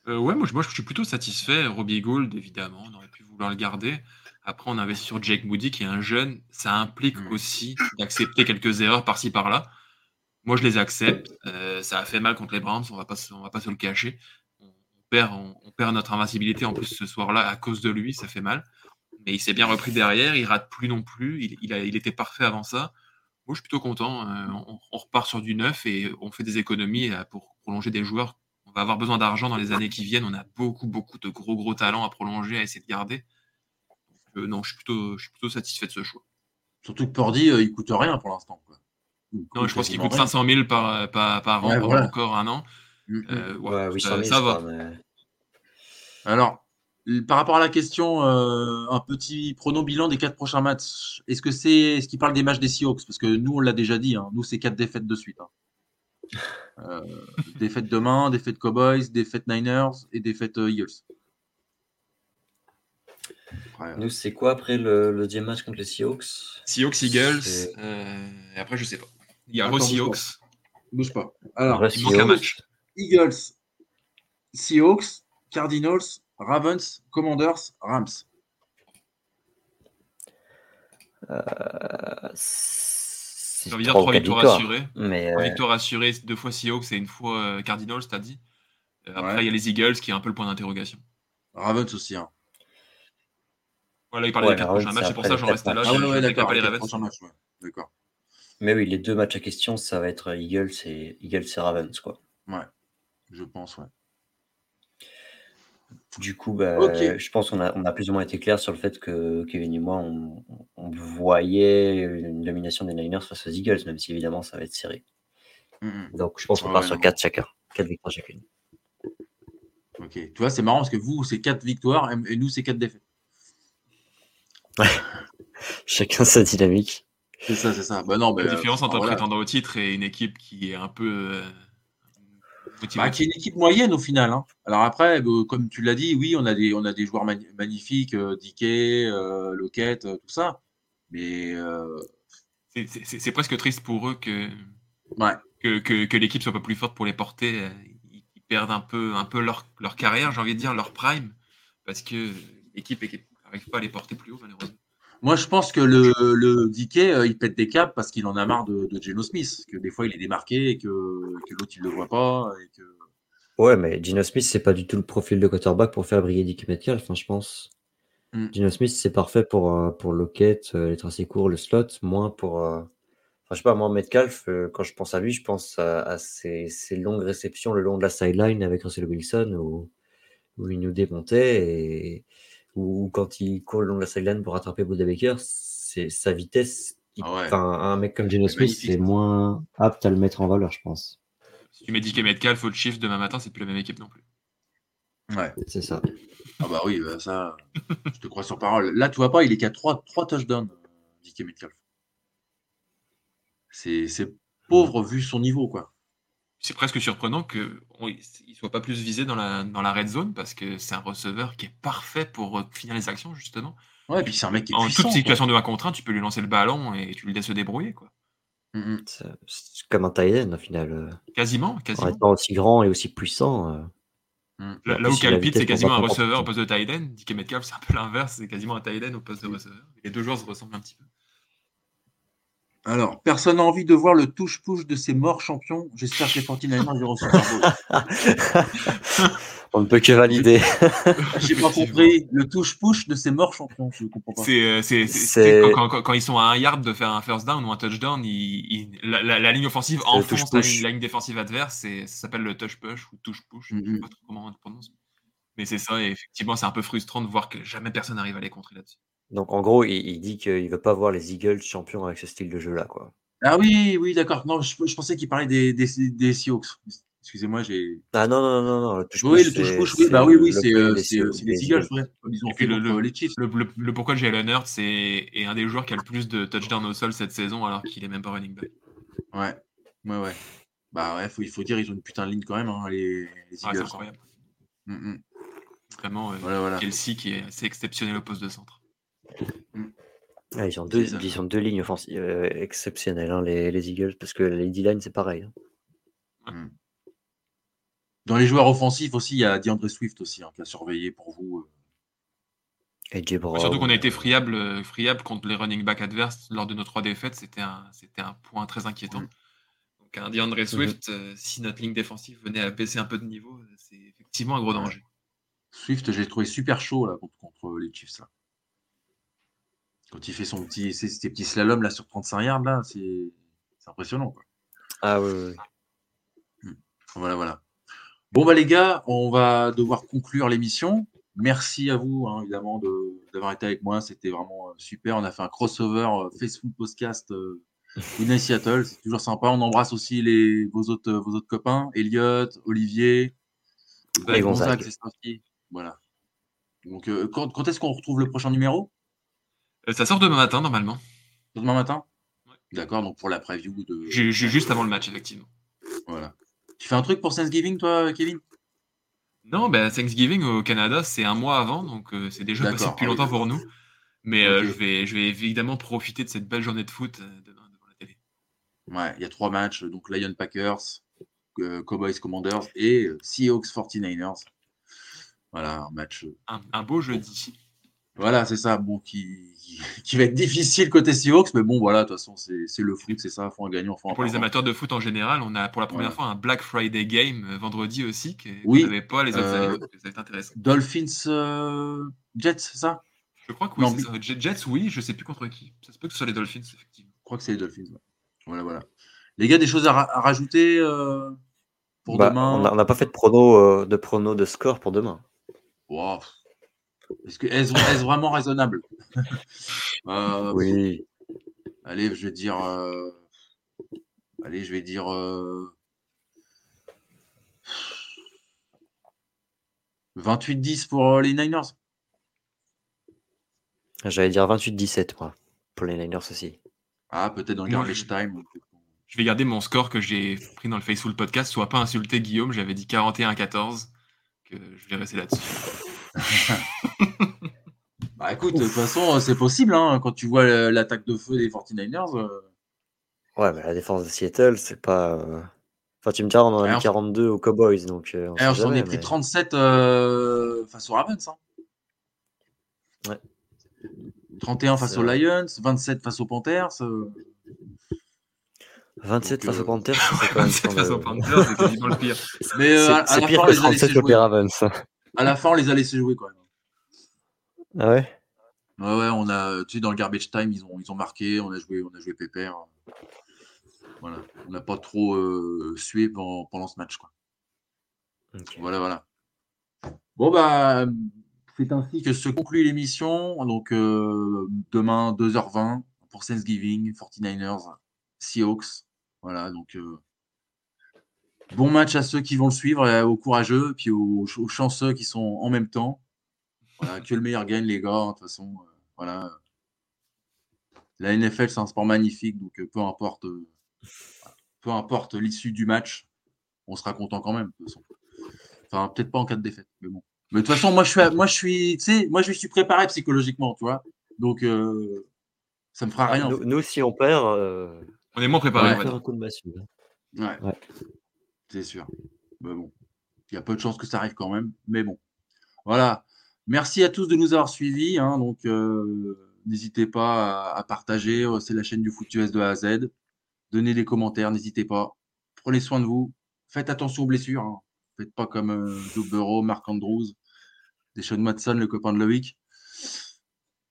[0.09, 1.67] Euh, ouais, moi, je- moi je suis plutôt satisfait.
[1.67, 3.99] Robbie Gould, évidemment, on aurait pu vouloir le garder.
[4.43, 6.43] Après, on investit sur Jake Moody, qui est un jeune.
[6.51, 7.29] Ça implique Mm.
[7.29, 9.71] aussi d'accepter quelques erreurs par-ci par-là.
[10.45, 11.33] Moi, je les accepte.
[11.47, 13.61] Euh, ça a fait mal contre les Browns, on va pas, se- on va pas
[13.61, 14.19] se le cacher.
[15.15, 18.15] On perd, on, on perd notre invincibilité en plus ce soir-là à cause de lui,
[18.15, 18.65] ça fait mal.
[19.25, 21.41] Mais il s'est bien repris derrière, il rate plus non plus.
[21.45, 22.93] Il, il a- il était parfait avant ça.
[23.47, 24.29] Moi, je suis plutôt content.
[24.29, 27.91] Euh, on, on repart sur du neuf et on fait des économies euh, pour prolonger
[27.93, 28.37] des joueurs.
[28.67, 30.25] On va avoir besoin d'argent dans les années qui viennent.
[30.25, 33.25] On a beaucoup, beaucoup de gros, gros talents à prolonger, à essayer de garder.
[34.11, 36.23] Donc, euh, non, je suis, plutôt, je suis plutôt satisfait de ce choix.
[36.83, 38.61] Surtout que Purdy, euh, il coûte rien pour l'instant.
[39.55, 40.27] Non, je pense qu'il coûte rien.
[40.27, 42.07] 500 000 par, par, par an Ouais, pendant voilà.
[42.07, 42.65] encore un an.
[43.09, 43.27] Mm, mm.
[43.31, 44.55] Euh, ouais, Ouais, 800 ça, 000, ça je va.
[44.57, 44.99] crois, mais-
[46.25, 46.65] Alors,
[47.29, 51.23] par rapport à la question, euh, un petit prono bilan des quatre prochains matchs.
[51.29, 53.05] Est-ce que c'est, est-ce qu'il parle des matchs des Seahawks?
[53.07, 54.17] Parce que nous, on l'a déjà dit.
[54.17, 54.31] hein.
[54.33, 55.39] Nous, c'est quatre défaites de suite.
[55.41, 55.49] hein.
[56.79, 57.01] Euh,
[57.59, 60.87] défaite demain, défaite Cowboys, défaite Niners et défaite euh, Eagles.
[63.75, 66.25] Après, Nous, c'est quoi après le, le deuxième match contre les Seahawks?
[66.65, 67.43] Seahawks, Eagles.
[67.79, 69.07] Euh, et après, je sais pas.
[69.49, 70.19] Il y a Seahawks.
[70.91, 71.35] bouge pas.
[71.55, 72.57] Alors, Il manque un match.
[72.97, 73.35] Eagles,
[74.55, 75.24] Seahawks,
[75.55, 76.03] Cardinals,
[76.39, 78.07] Ravens, Commanders, Rams.
[81.31, 81.41] Euh,
[82.35, 84.57] J'ai envie de dire trois ou trois quatre victoires victoires.
[84.57, 84.89] assurées.
[84.97, 88.39] Mais euh, victoires assurées, deux fois Seahawks et une fois euh, Cardinals, t'as dit.
[89.09, 89.43] Euh, après, Ouais.
[89.43, 90.99] il y a les Eagles qui est un peu le point d'interrogation.
[91.55, 92.17] Ravens aussi.
[92.17, 92.29] Hein.
[94.11, 95.73] Voilà, il parlait Ouais, des quatre Ravens, prochains matchs, c'est pour ça que j'en restais
[95.75, 95.83] là.
[95.87, 96.47] Ah je- ouais, d'accord.
[96.49, 96.79] pas les Ravens.
[96.79, 97.31] prochains matchs, ouais.
[97.63, 97.91] D'accord.
[98.61, 102.01] mais oui, les deux matchs à question, ça va être Eagles et Eagles et Ravens
[102.01, 102.21] quoi.
[102.49, 102.65] Ouais,
[103.31, 103.87] je pense, ouais.
[106.19, 107.19] Du coup, bah, Ok.
[107.19, 109.45] je pense qu'on a, on a plus ou moins été clair sur le fait que
[109.45, 110.45] Kevin et moi, on,
[110.77, 114.73] on voyait une domination des Niners face aux Eagles, même si évidemment ça va être
[114.75, 115.05] serré.
[115.83, 116.11] Mhm.
[116.15, 117.01] Donc je pense qu'on Ouais, part ouais, sur non.
[117.03, 118.43] 4 chacun, 4 victoires chacune.
[119.99, 120.11] Ok.
[120.13, 122.79] Tu vois, c'est marrant parce que vous, c'est 4 victoires et et nous, c'est 4
[122.79, 123.03] défaites.
[125.87, 127.07] Chacun sa dynamique.
[127.41, 128.03] C'est ça, c'est ça.
[128.03, 129.15] Bah non, La différence entre un voilà.
[129.15, 131.43] prétendant au titre et une équipe qui est un peu euh.
[132.97, 134.31] Bah, qui est une équipe moyenne au final.
[134.33, 134.45] hein.
[134.67, 137.25] Alors après, euh, comme tu l'as dit, oui, on a des, on a des joueurs
[137.25, 140.61] magnifiques, euh, Dickey, euh, Lockett, euh, tout ça.
[141.11, 141.55] Mais
[142.75, 144.49] C'est- presque triste pour eux que,
[145.19, 147.69] ouais, que, que, que l'équipe soit pas plus forte pour les porter.
[148.13, 150.93] Ils, ils perdent un peu, un peu leur, leur carrière, j'ai envie de dire, leur
[150.93, 151.35] prime,
[151.85, 152.33] parce que
[152.75, 153.01] l'équipe
[153.45, 154.77] n'arrive pas à les porter plus haut, malheureusement.
[155.23, 158.37] Moi je pense que le, le Dickey, euh, il pète des câbles parce qu'il en
[158.37, 161.55] a marre de, de Geno Smith, que des fois il est démarqué et que, que
[161.59, 162.53] l'autre il le voit pas.
[162.63, 162.83] Et que...
[163.59, 166.45] Ouais, mais Gino Smith, c'est pas du tout le profil de quarterback pour faire briller
[166.45, 167.71] Dick Metcalf, hein, je pense.
[168.33, 168.49] Mm.
[168.53, 172.31] Gino Smith, c'est parfait pour, euh, pour Lockett, euh, les tracés courts, le slot, moins
[172.31, 172.65] pour.
[172.65, 172.83] euh,
[173.47, 176.17] Enfin, je sais pas, moi, Metcalf, quand je pense à lui, je pense à, à
[176.17, 179.91] ces, ces longues réceptions le long de la sideline avec Russell Wilson où,
[180.57, 182.25] où il nous démontait et
[182.75, 186.33] où quand il court le long de la sideline pour rattraper Buda Baker, c'est sa
[186.33, 186.97] vitesse.
[187.17, 187.53] il- Ah ouais.
[187.55, 191.21] Un mec comme C'est Smith, c'est moins apte à le mettre en valeur, je pense.
[191.73, 193.99] Si tu mets Dick et Metcalf au chiffre demain matin, c'est plus la même équipe
[193.99, 194.23] non plus.
[195.37, 195.53] Ouais.
[195.67, 196.03] C'est ça.
[196.61, 197.57] Ah bah oui, bah ça,
[198.13, 198.95] je te crois sur parole.
[198.97, 200.89] Là, tu vois pas, il est qu'à 3, trois touchdowns, euh,
[201.23, 201.73] Dickey Metcalf.
[203.71, 204.35] C'est c'est
[204.69, 205.94] pauvre vu son niveau, quoi.
[206.67, 210.33] C'est presque surprenant qu'il ne soit pas plus visé dans la, dans la red zone
[210.33, 213.77] parce que c'est un receveur qui est parfait pour euh, finir les actions, justement.
[214.09, 215.03] Ouais, et puis c'est un mec qui est En puissant.
[215.03, 215.13] toute quoi.
[215.13, 217.47] situation de 1 contre 1, tu peux lui lancer le ballon et tu le laisses
[217.47, 217.93] se débrouiller.
[217.93, 218.09] Quoi.
[218.73, 219.03] Mm, mm.
[219.47, 220.91] C'est comme un end, au final.
[220.91, 222.09] euh, Quasiment, En quasiment.
[222.09, 223.69] étant aussi grand et aussi puissant.
[223.71, 223.83] euh,
[224.59, 224.75] Mm.
[224.87, 227.75] Là, où Pitts, c'est quasiment un receveur au poste de tight end, Dick Metcalf, c'est
[227.75, 229.85] un peu l'inverse, c'est quasiment un tight end au poste de receveur.
[230.05, 231.05] Les deux joueurs se ressemblent un petit peu.
[232.87, 235.89] Alors, personne n'a envie de voir le touche-push de ces morts champions.
[235.97, 237.31] J'espère que les 49ers iront Bowl.
[239.77, 240.61] On ne peut que valider.
[241.41, 242.27] J'ai pas compris.
[242.31, 243.91] Le touche-push de ces morts champions.
[243.93, 244.45] Je comprends pas.
[244.45, 246.93] C'est, euh, c'est, c'est- C'est- c'est quand, quand- quand ils sont à un yard de
[246.93, 250.31] faire un first down ou un touchdown, ils- ils- la, la- la ligne offensive enfonce
[250.31, 250.75] la touche-push.
[250.75, 253.67] ligne, la ligne défensive adverse et ça s'appelle le touch push ou touche push.
[253.71, 254.01] Je sais Mhm.
[254.01, 254.93] pas trop comment on le prononce.
[255.57, 258.37] Mais c'est ça, et effectivement, c'est un peu frustrant de voir que jamais personne n'arrive
[258.37, 258.99] à les contrer là-dessus.
[259.31, 262.27] Donc en gros, il, il dit qu'il veut pas voir les Eagles champions avec ce
[262.27, 262.85] style de jeu-là.
[262.85, 263.13] quoi.
[263.43, 264.47] Ah oui, oui, d'accord.
[264.47, 266.67] Non, je, je pensais qu'il parlait des, des, des Seahawks.
[267.21, 268.03] Excusez-moi, j'ai.
[268.13, 270.75] Ah non, non, non, non, le touche Oui, le touche-push, oui, bah oui, oui, c'est
[270.75, 272.05] euh, c'est, euh, c'est les Eagles, ouais.
[272.31, 273.33] Ils ont Et puis fait le, le- les Chiefs.
[273.39, 276.29] le- le- le pourquoi Jalen Hurts c'est est un des joueurs qui a le plus
[276.29, 278.71] de touchdowns au sol cette saison alors qu'il est même pas running back.
[279.33, 279.55] Ouais,
[280.05, 280.33] ouais, ouais.
[280.93, 282.89] Bah ouais, faut, il faut dire, ils ont une putain de ligne quand même, hein,
[282.91, 283.83] les, les Ouais, c'est Eagles.
[283.85, 284.19] incroyable.
[284.87, 285.19] Mm, mm.
[285.99, 286.79] Vraiment, euh, Voilà, voilà.
[286.79, 288.81] Kelsey qui est assez exceptionnel au poste de centre.
[290.57, 294.15] Ah, ils, ont deux, ils ont deux lignes offensives euh, exceptionnelles, hein, les, les Eagles,
[294.21, 295.49] parce que les D-line, c'est pareil.
[296.47, 296.71] hein.
[298.27, 301.11] Dans les joueurs offensifs aussi, il y a DeAndre Swift aussi, hein, qui a surveillé
[301.11, 301.59] pour vous.
[301.59, 301.71] euh.
[303.13, 306.49] Et Jay Brown, Surtout qu'on a été friable, euh, friable contre les running backs adverses
[306.51, 309.21] lors de nos trois défaites, c'était un, c'était un point très inquiétant.
[309.21, 309.29] Mm.
[310.01, 313.25] Donc un DeAndre Swift, euh, si notre ligne défensive venait à baisser un peu de
[313.25, 315.03] niveau, c'est effectivement un gros danger.
[315.71, 318.21] Swift, j'ai trouvé super chaud là, contre, contre les Chiefs.
[318.21, 318.31] Là.
[320.15, 323.33] Quand il fait son petit, ses, ses petits slaloms là, sur 35 yards, là, c'est
[323.89, 324.31] impressionnant.
[324.31, 324.45] Quoi.
[325.03, 325.55] Ah oui, oui,
[326.63, 326.71] oui.
[327.17, 327.61] Voilà, voilà.
[328.31, 331.05] Bon, bah les gars, on va devoir conclure l'émission.
[331.35, 334.01] Merci à vous, hein, évidemment, de- d'avoir été avec moi.
[334.01, 335.17] C'était vraiment euh, super.
[335.17, 337.61] On a fait un crossover euh, Facebook Podcast euh,
[338.21, 338.85] Winnie Seattle.
[338.87, 339.49] C'est toujours sympa.
[339.49, 343.35] On embrasse aussi les, vos, autres, vos autres copains, Elliot, Olivier,
[344.29, 344.89] Et Gonzague.
[345.73, 345.99] Voilà.
[346.85, 348.85] Donc, euh, quand, quand est-ce qu'on retrouve le prochain numéro?
[348.85, 348.94] Euh,
[349.93, 350.99] ça sort demain matin, normalement.
[351.55, 352.05] Demain matin
[352.47, 352.55] Ouais.
[352.73, 354.07] D'accord, donc pour la preview de.
[354.11, 355.47] Ju- ju- Juste avant le match, effectivement.
[356.07, 356.35] Voilà.
[356.79, 358.39] Tu fais un truc pour Thanksgiving, toi, Kevin?
[359.45, 363.05] Non, ben, Thanksgiving au Canada, c'est un mois avant, donc euh, c'est déjà passé depuis
[363.05, 363.61] ah longtemps pour nous.
[364.23, 367.41] Mais euh, je, vais, je vais évidemment profiter de cette belle journée de foot euh,
[367.45, 368.19] demain devant la télé.
[368.89, 370.79] Ouais, il y a trois matchs, donc Lion Packers,
[371.61, 374.45] euh, Cowboys Commanders et euh, Seahawks 49ers.
[375.53, 376.25] Voilà, un match.
[376.25, 377.53] euh, Un, un beau jeudi.
[378.17, 382.05] Voilà, c'est ça, bon, qui, qui, qui va être difficile côté Seahawks, mais bon, voilà,
[382.05, 384.23] de toute façon, c'est c'est le foot, c'est ça, faut en gagner, faut en Pour
[384.25, 386.15] les amateurs de foot en général, on a pour la première Ouais.
[386.15, 389.53] fois un Black Friday game euh, vendredi aussi, que Oui, vous n'avez pas les autres
[389.53, 390.53] euh, années, donc ça va être intéressant.
[390.57, 392.05] Dolphins euh,
[392.37, 393.03] Jets, c'est ça?
[393.49, 394.13] Je crois que oui, non, ça.
[394.21, 395.73] Jet- Jets, oui, je sais plus contre qui.
[395.85, 397.11] Ça se peut que ce soit les Dolphins, effectivement.
[397.19, 397.83] Je crois que c'est les Dolphins.
[397.93, 397.99] ouais.
[398.47, 398.81] Voilà, voilà.
[399.39, 401.31] Les gars, des choses à, ra- à rajouter euh,
[402.05, 402.53] pour Bah, demain?
[402.71, 405.21] on n'a pas fait de prono, euh, de prono de score pour demain.
[405.89, 406.21] Wow.
[407.27, 407.73] Est-ce que est-ce
[408.05, 408.81] vraiment raisonnable?
[410.07, 411.07] Euh, Oui.
[411.85, 412.59] Allez, je vais dire.
[412.63, 413.11] euh,
[414.45, 415.11] Allez, je vais dire.
[415.13, 415.75] euh,
[420.17, 421.63] 28-10 pour euh, les Niners.
[424.05, 425.35] J'allais dire 28-17, moi,
[425.75, 426.61] pour les Niners aussi.
[427.11, 428.43] Ah, peut-être dans le garbage je- time.
[429.07, 431.53] Je vais garder mon score que j'ai pris dans le Facebook podcast.
[431.53, 432.53] Sois pas insulté, Guillaume.
[432.53, 433.89] J'avais dit 41-14.
[434.51, 435.41] Que je vais rester là-dessus.
[438.17, 439.75] Bah écoute, de toute façon, c'est possible.
[439.75, 442.17] Hein, quand tu vois le- l'attaque de feu des 49ers.
[442.17, 442.29] euh,
[443.37, 445.15] Ouais, mais la défense de Seattle, c'est pas.
[445.15, 445.41] euh,
[446.01, 448.37] Enfin, tu me diras, on en a Alors, mis 42 aux Cowboys, donc euh, on
[448.37, 451.29] s'en jamais, est pris mais- 37 euh, face aux Ravens.
[451.29, 451.35] Hein.
[453.09, 453.19] Ouais.
[454.41, 455.03] 31 face aux.
[455.03, 456.69] Lions, 27 face aux Panthers.
[456.83, 457.11] euh,
[459.03, 461.45] 27 Donc, face euh, aux Panthers, c'est quand même 27 sans face le- aux Panthers,
[461.49, 462.17] c'est quasiment le pire.
[462.59, 464.15] Mais euh, C'est- pire que les a laissés 37 côté jouer.
[464.15, 464.65] Ravens.
[465.17, 466.37] À la fin, on les a laissés jouer quand même.
[467.79, 468.21] Ah ouais?
[468.79, 471.41] Ouais, ouais, on a, tu sais, dans le garbage time, ils ont, ils ont marqué,
[471.41, 472.57] on a joué, on a joué pépère.
[474.01, 477.11] Voilà, on n'a pas trop euh, sué pendant, pendant ce match, quoi.
[478.59, 479.07] Voilà, voilà.
[480.17, 480.87] Bon bah,
[481.57, 483.45] c'est ainsi que se conclut l'émission.
[483.45, 487.77] Donc euh, demain 2h20 pour Thanksgiving, 49ers,
[488.19, 488.85] Seahawks.
[489.23, 490.01] Voilà, donc euh,
[491.57, 494.93] bon match à ceux qui vont le suivre, et aux courageux, puis aux, aux chanceux
[494.93, 496.01] qui sont en même temps.
[496.81, 498.07] Voilà, que le meilleur gagne, les gars.
[498.07, 499.31] De toute façon, euh, voilà.
[500.99, 503.47] La NFL, c'est un sport magnifique, donc euh, peu importe, euh,
[504.61, 506.07] peu importe l'issue du match,
[506.67, 507.47] on sera content quand même.
[507.47, 507.85] De toute façon.
[508.71, 510.03] Enfin, peut-être pas en cas de défaite, mais bon.
[510.33, 512.49] Mais de toute façon, moi, je suis, moi, je suis, tu sais, moi, je suis
[512.49, 513.85] préparé psychologiquement, tu vois.
[514.19, 515.07] Donc, euh,
[515.73, 516.27] ça me fera rien.
[516.27, 516.45] en Nous, fait.
[516.45, 517.81] nous, si on perd, euh,
[518.17, 519.53] On est moins préparé, on va faire un coup de massue.
[519.59, 520.39] hein.
[520.43, 520.59] Ouais, Ouais.
[521.55, 521.87] C'est sûr.
[522.41, 522.73] Mais bon,
[523.31, 524.51] il y a peu de chances que ça arrive quand même.
[524.67, 524.99] Mais bon,
[525.65, 526.05] voilà.
[526.49, 527.99] Merci à tous de nous avoir suivis.
[527.99, 531.23] hein, donc, euh, n'hésitez pas à, partager.
[531.25, 532.91] euh, C'est la chaîne du Foot US de A à Z.
[533.53, 534.97] Donnez des commentaires, n'hésitez pas.
[535.37, 536.13] Prenez soin de vous.
[536.49, 537.43] Faites attention aux blessures.
[537.43, 537.61] hein.
[537.99, 540.07] Faites pas comme euh, Joe Burrow, Mark Andrews,
[540.97, 542.37] Deshaun Watson, le copain de Loïc.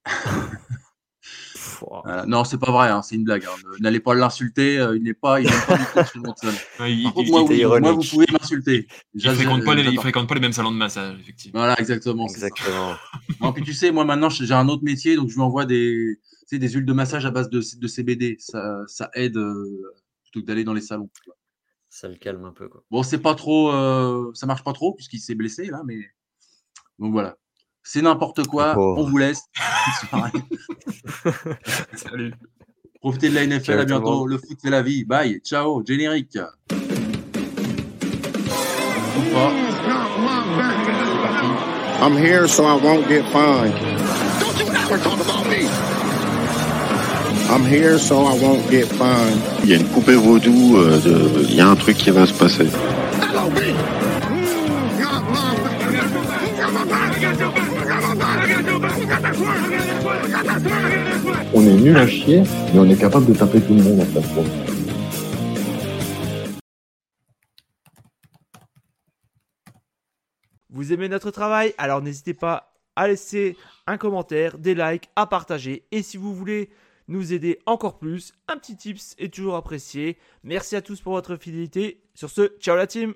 [2.04, 2.26] Voilà.
[2.26, 3.46] Non, c'est pas vrai, hein, c'est une blague.
[3.46, 3.56] hein.
[3.74, 4.78] Ne- N'allez pas l'insulter.
[4.80, 6.52] euh, il n'est pas, il n'aime pas du tout Deshaun Watson.
[6.80, 7.32] Ouais, il, Par contre, il-
[7.68, 8.88] moi, oui, vous pouvez m'insulter.
[9.14, 10.02] il J'adore- fréquente pas les, il j'adore.
[10.04, 11.60] fréquente pas les mêmes salons de massage, effectivement.
[11.60, 12.28] Voilà, exactement.
[12.28, 12.96] Exactement.
[13.42, 16.18] Non, puis tu sais, moi maintenant, j'ai un autre métier, donc je lui envoie des,
[16.22, 18.38] tu sais, des huiles de massage à base de, de CBD.
[18.40, 19.82] Ça, ça aide euh,
[20.24, 21.10] plutôt que d'aller dans les salons.
[21.90, 22.84] Ça le calme un peu, quoi.
[22.90, 26.00] Bon, c'est pas trop, euh, ça marche pas trop puisqu'il s'est blessé là, mais
[27.00, 27.36] donc voilà.
[27.84, 28.74] C'est n'importe quoi.
[28.74, 29.02] Pauvre.
[29.02, 29.44] On vous laisse.
[31.96, 32.34] Salut.
[33.02, 33.64] Profitez de la NFL.
[33.64, 34.28] Ciao à bientôt.
[34.28, 35.04] Le foot, c'est la vie.
[35.04, 35.42] Bye.
[35.44, 35.84] Ciao.
[35.86, 36.40] Générique.
[42.02, 43.74] I'm here so I won't get fined.
[44.40, 45.68] Don't you ever talk about me?
[47.50, 49.42] I'm here so I won't get fined.
[49.64, 51.00] Il y a une poupée vaudou, euh,
[51.50, 52.68] il y a un truc qui va se passer.
[53.22, 53.50] Hello,
[61.54, 64.06] On est nul à chier, mais on est capable de taper tout le monde en
[64.06, 64.44] fait.
[70.70, 71.74] Vous aimez notre travail?
[71.78, 73.56] Alors n'hésitez pas à laisser
[73.88, 75.86] un commentaire, des likes, à partager.
[75.92, 76.70] Et si vous voulez
[77.08, 80.18] nous aider encore plus, un petit tips est toujours apprécié.
[80.44, 82.02] Merci à tous pour votre fidélité.
[82.16, 83.14] Sur ce, ciao la team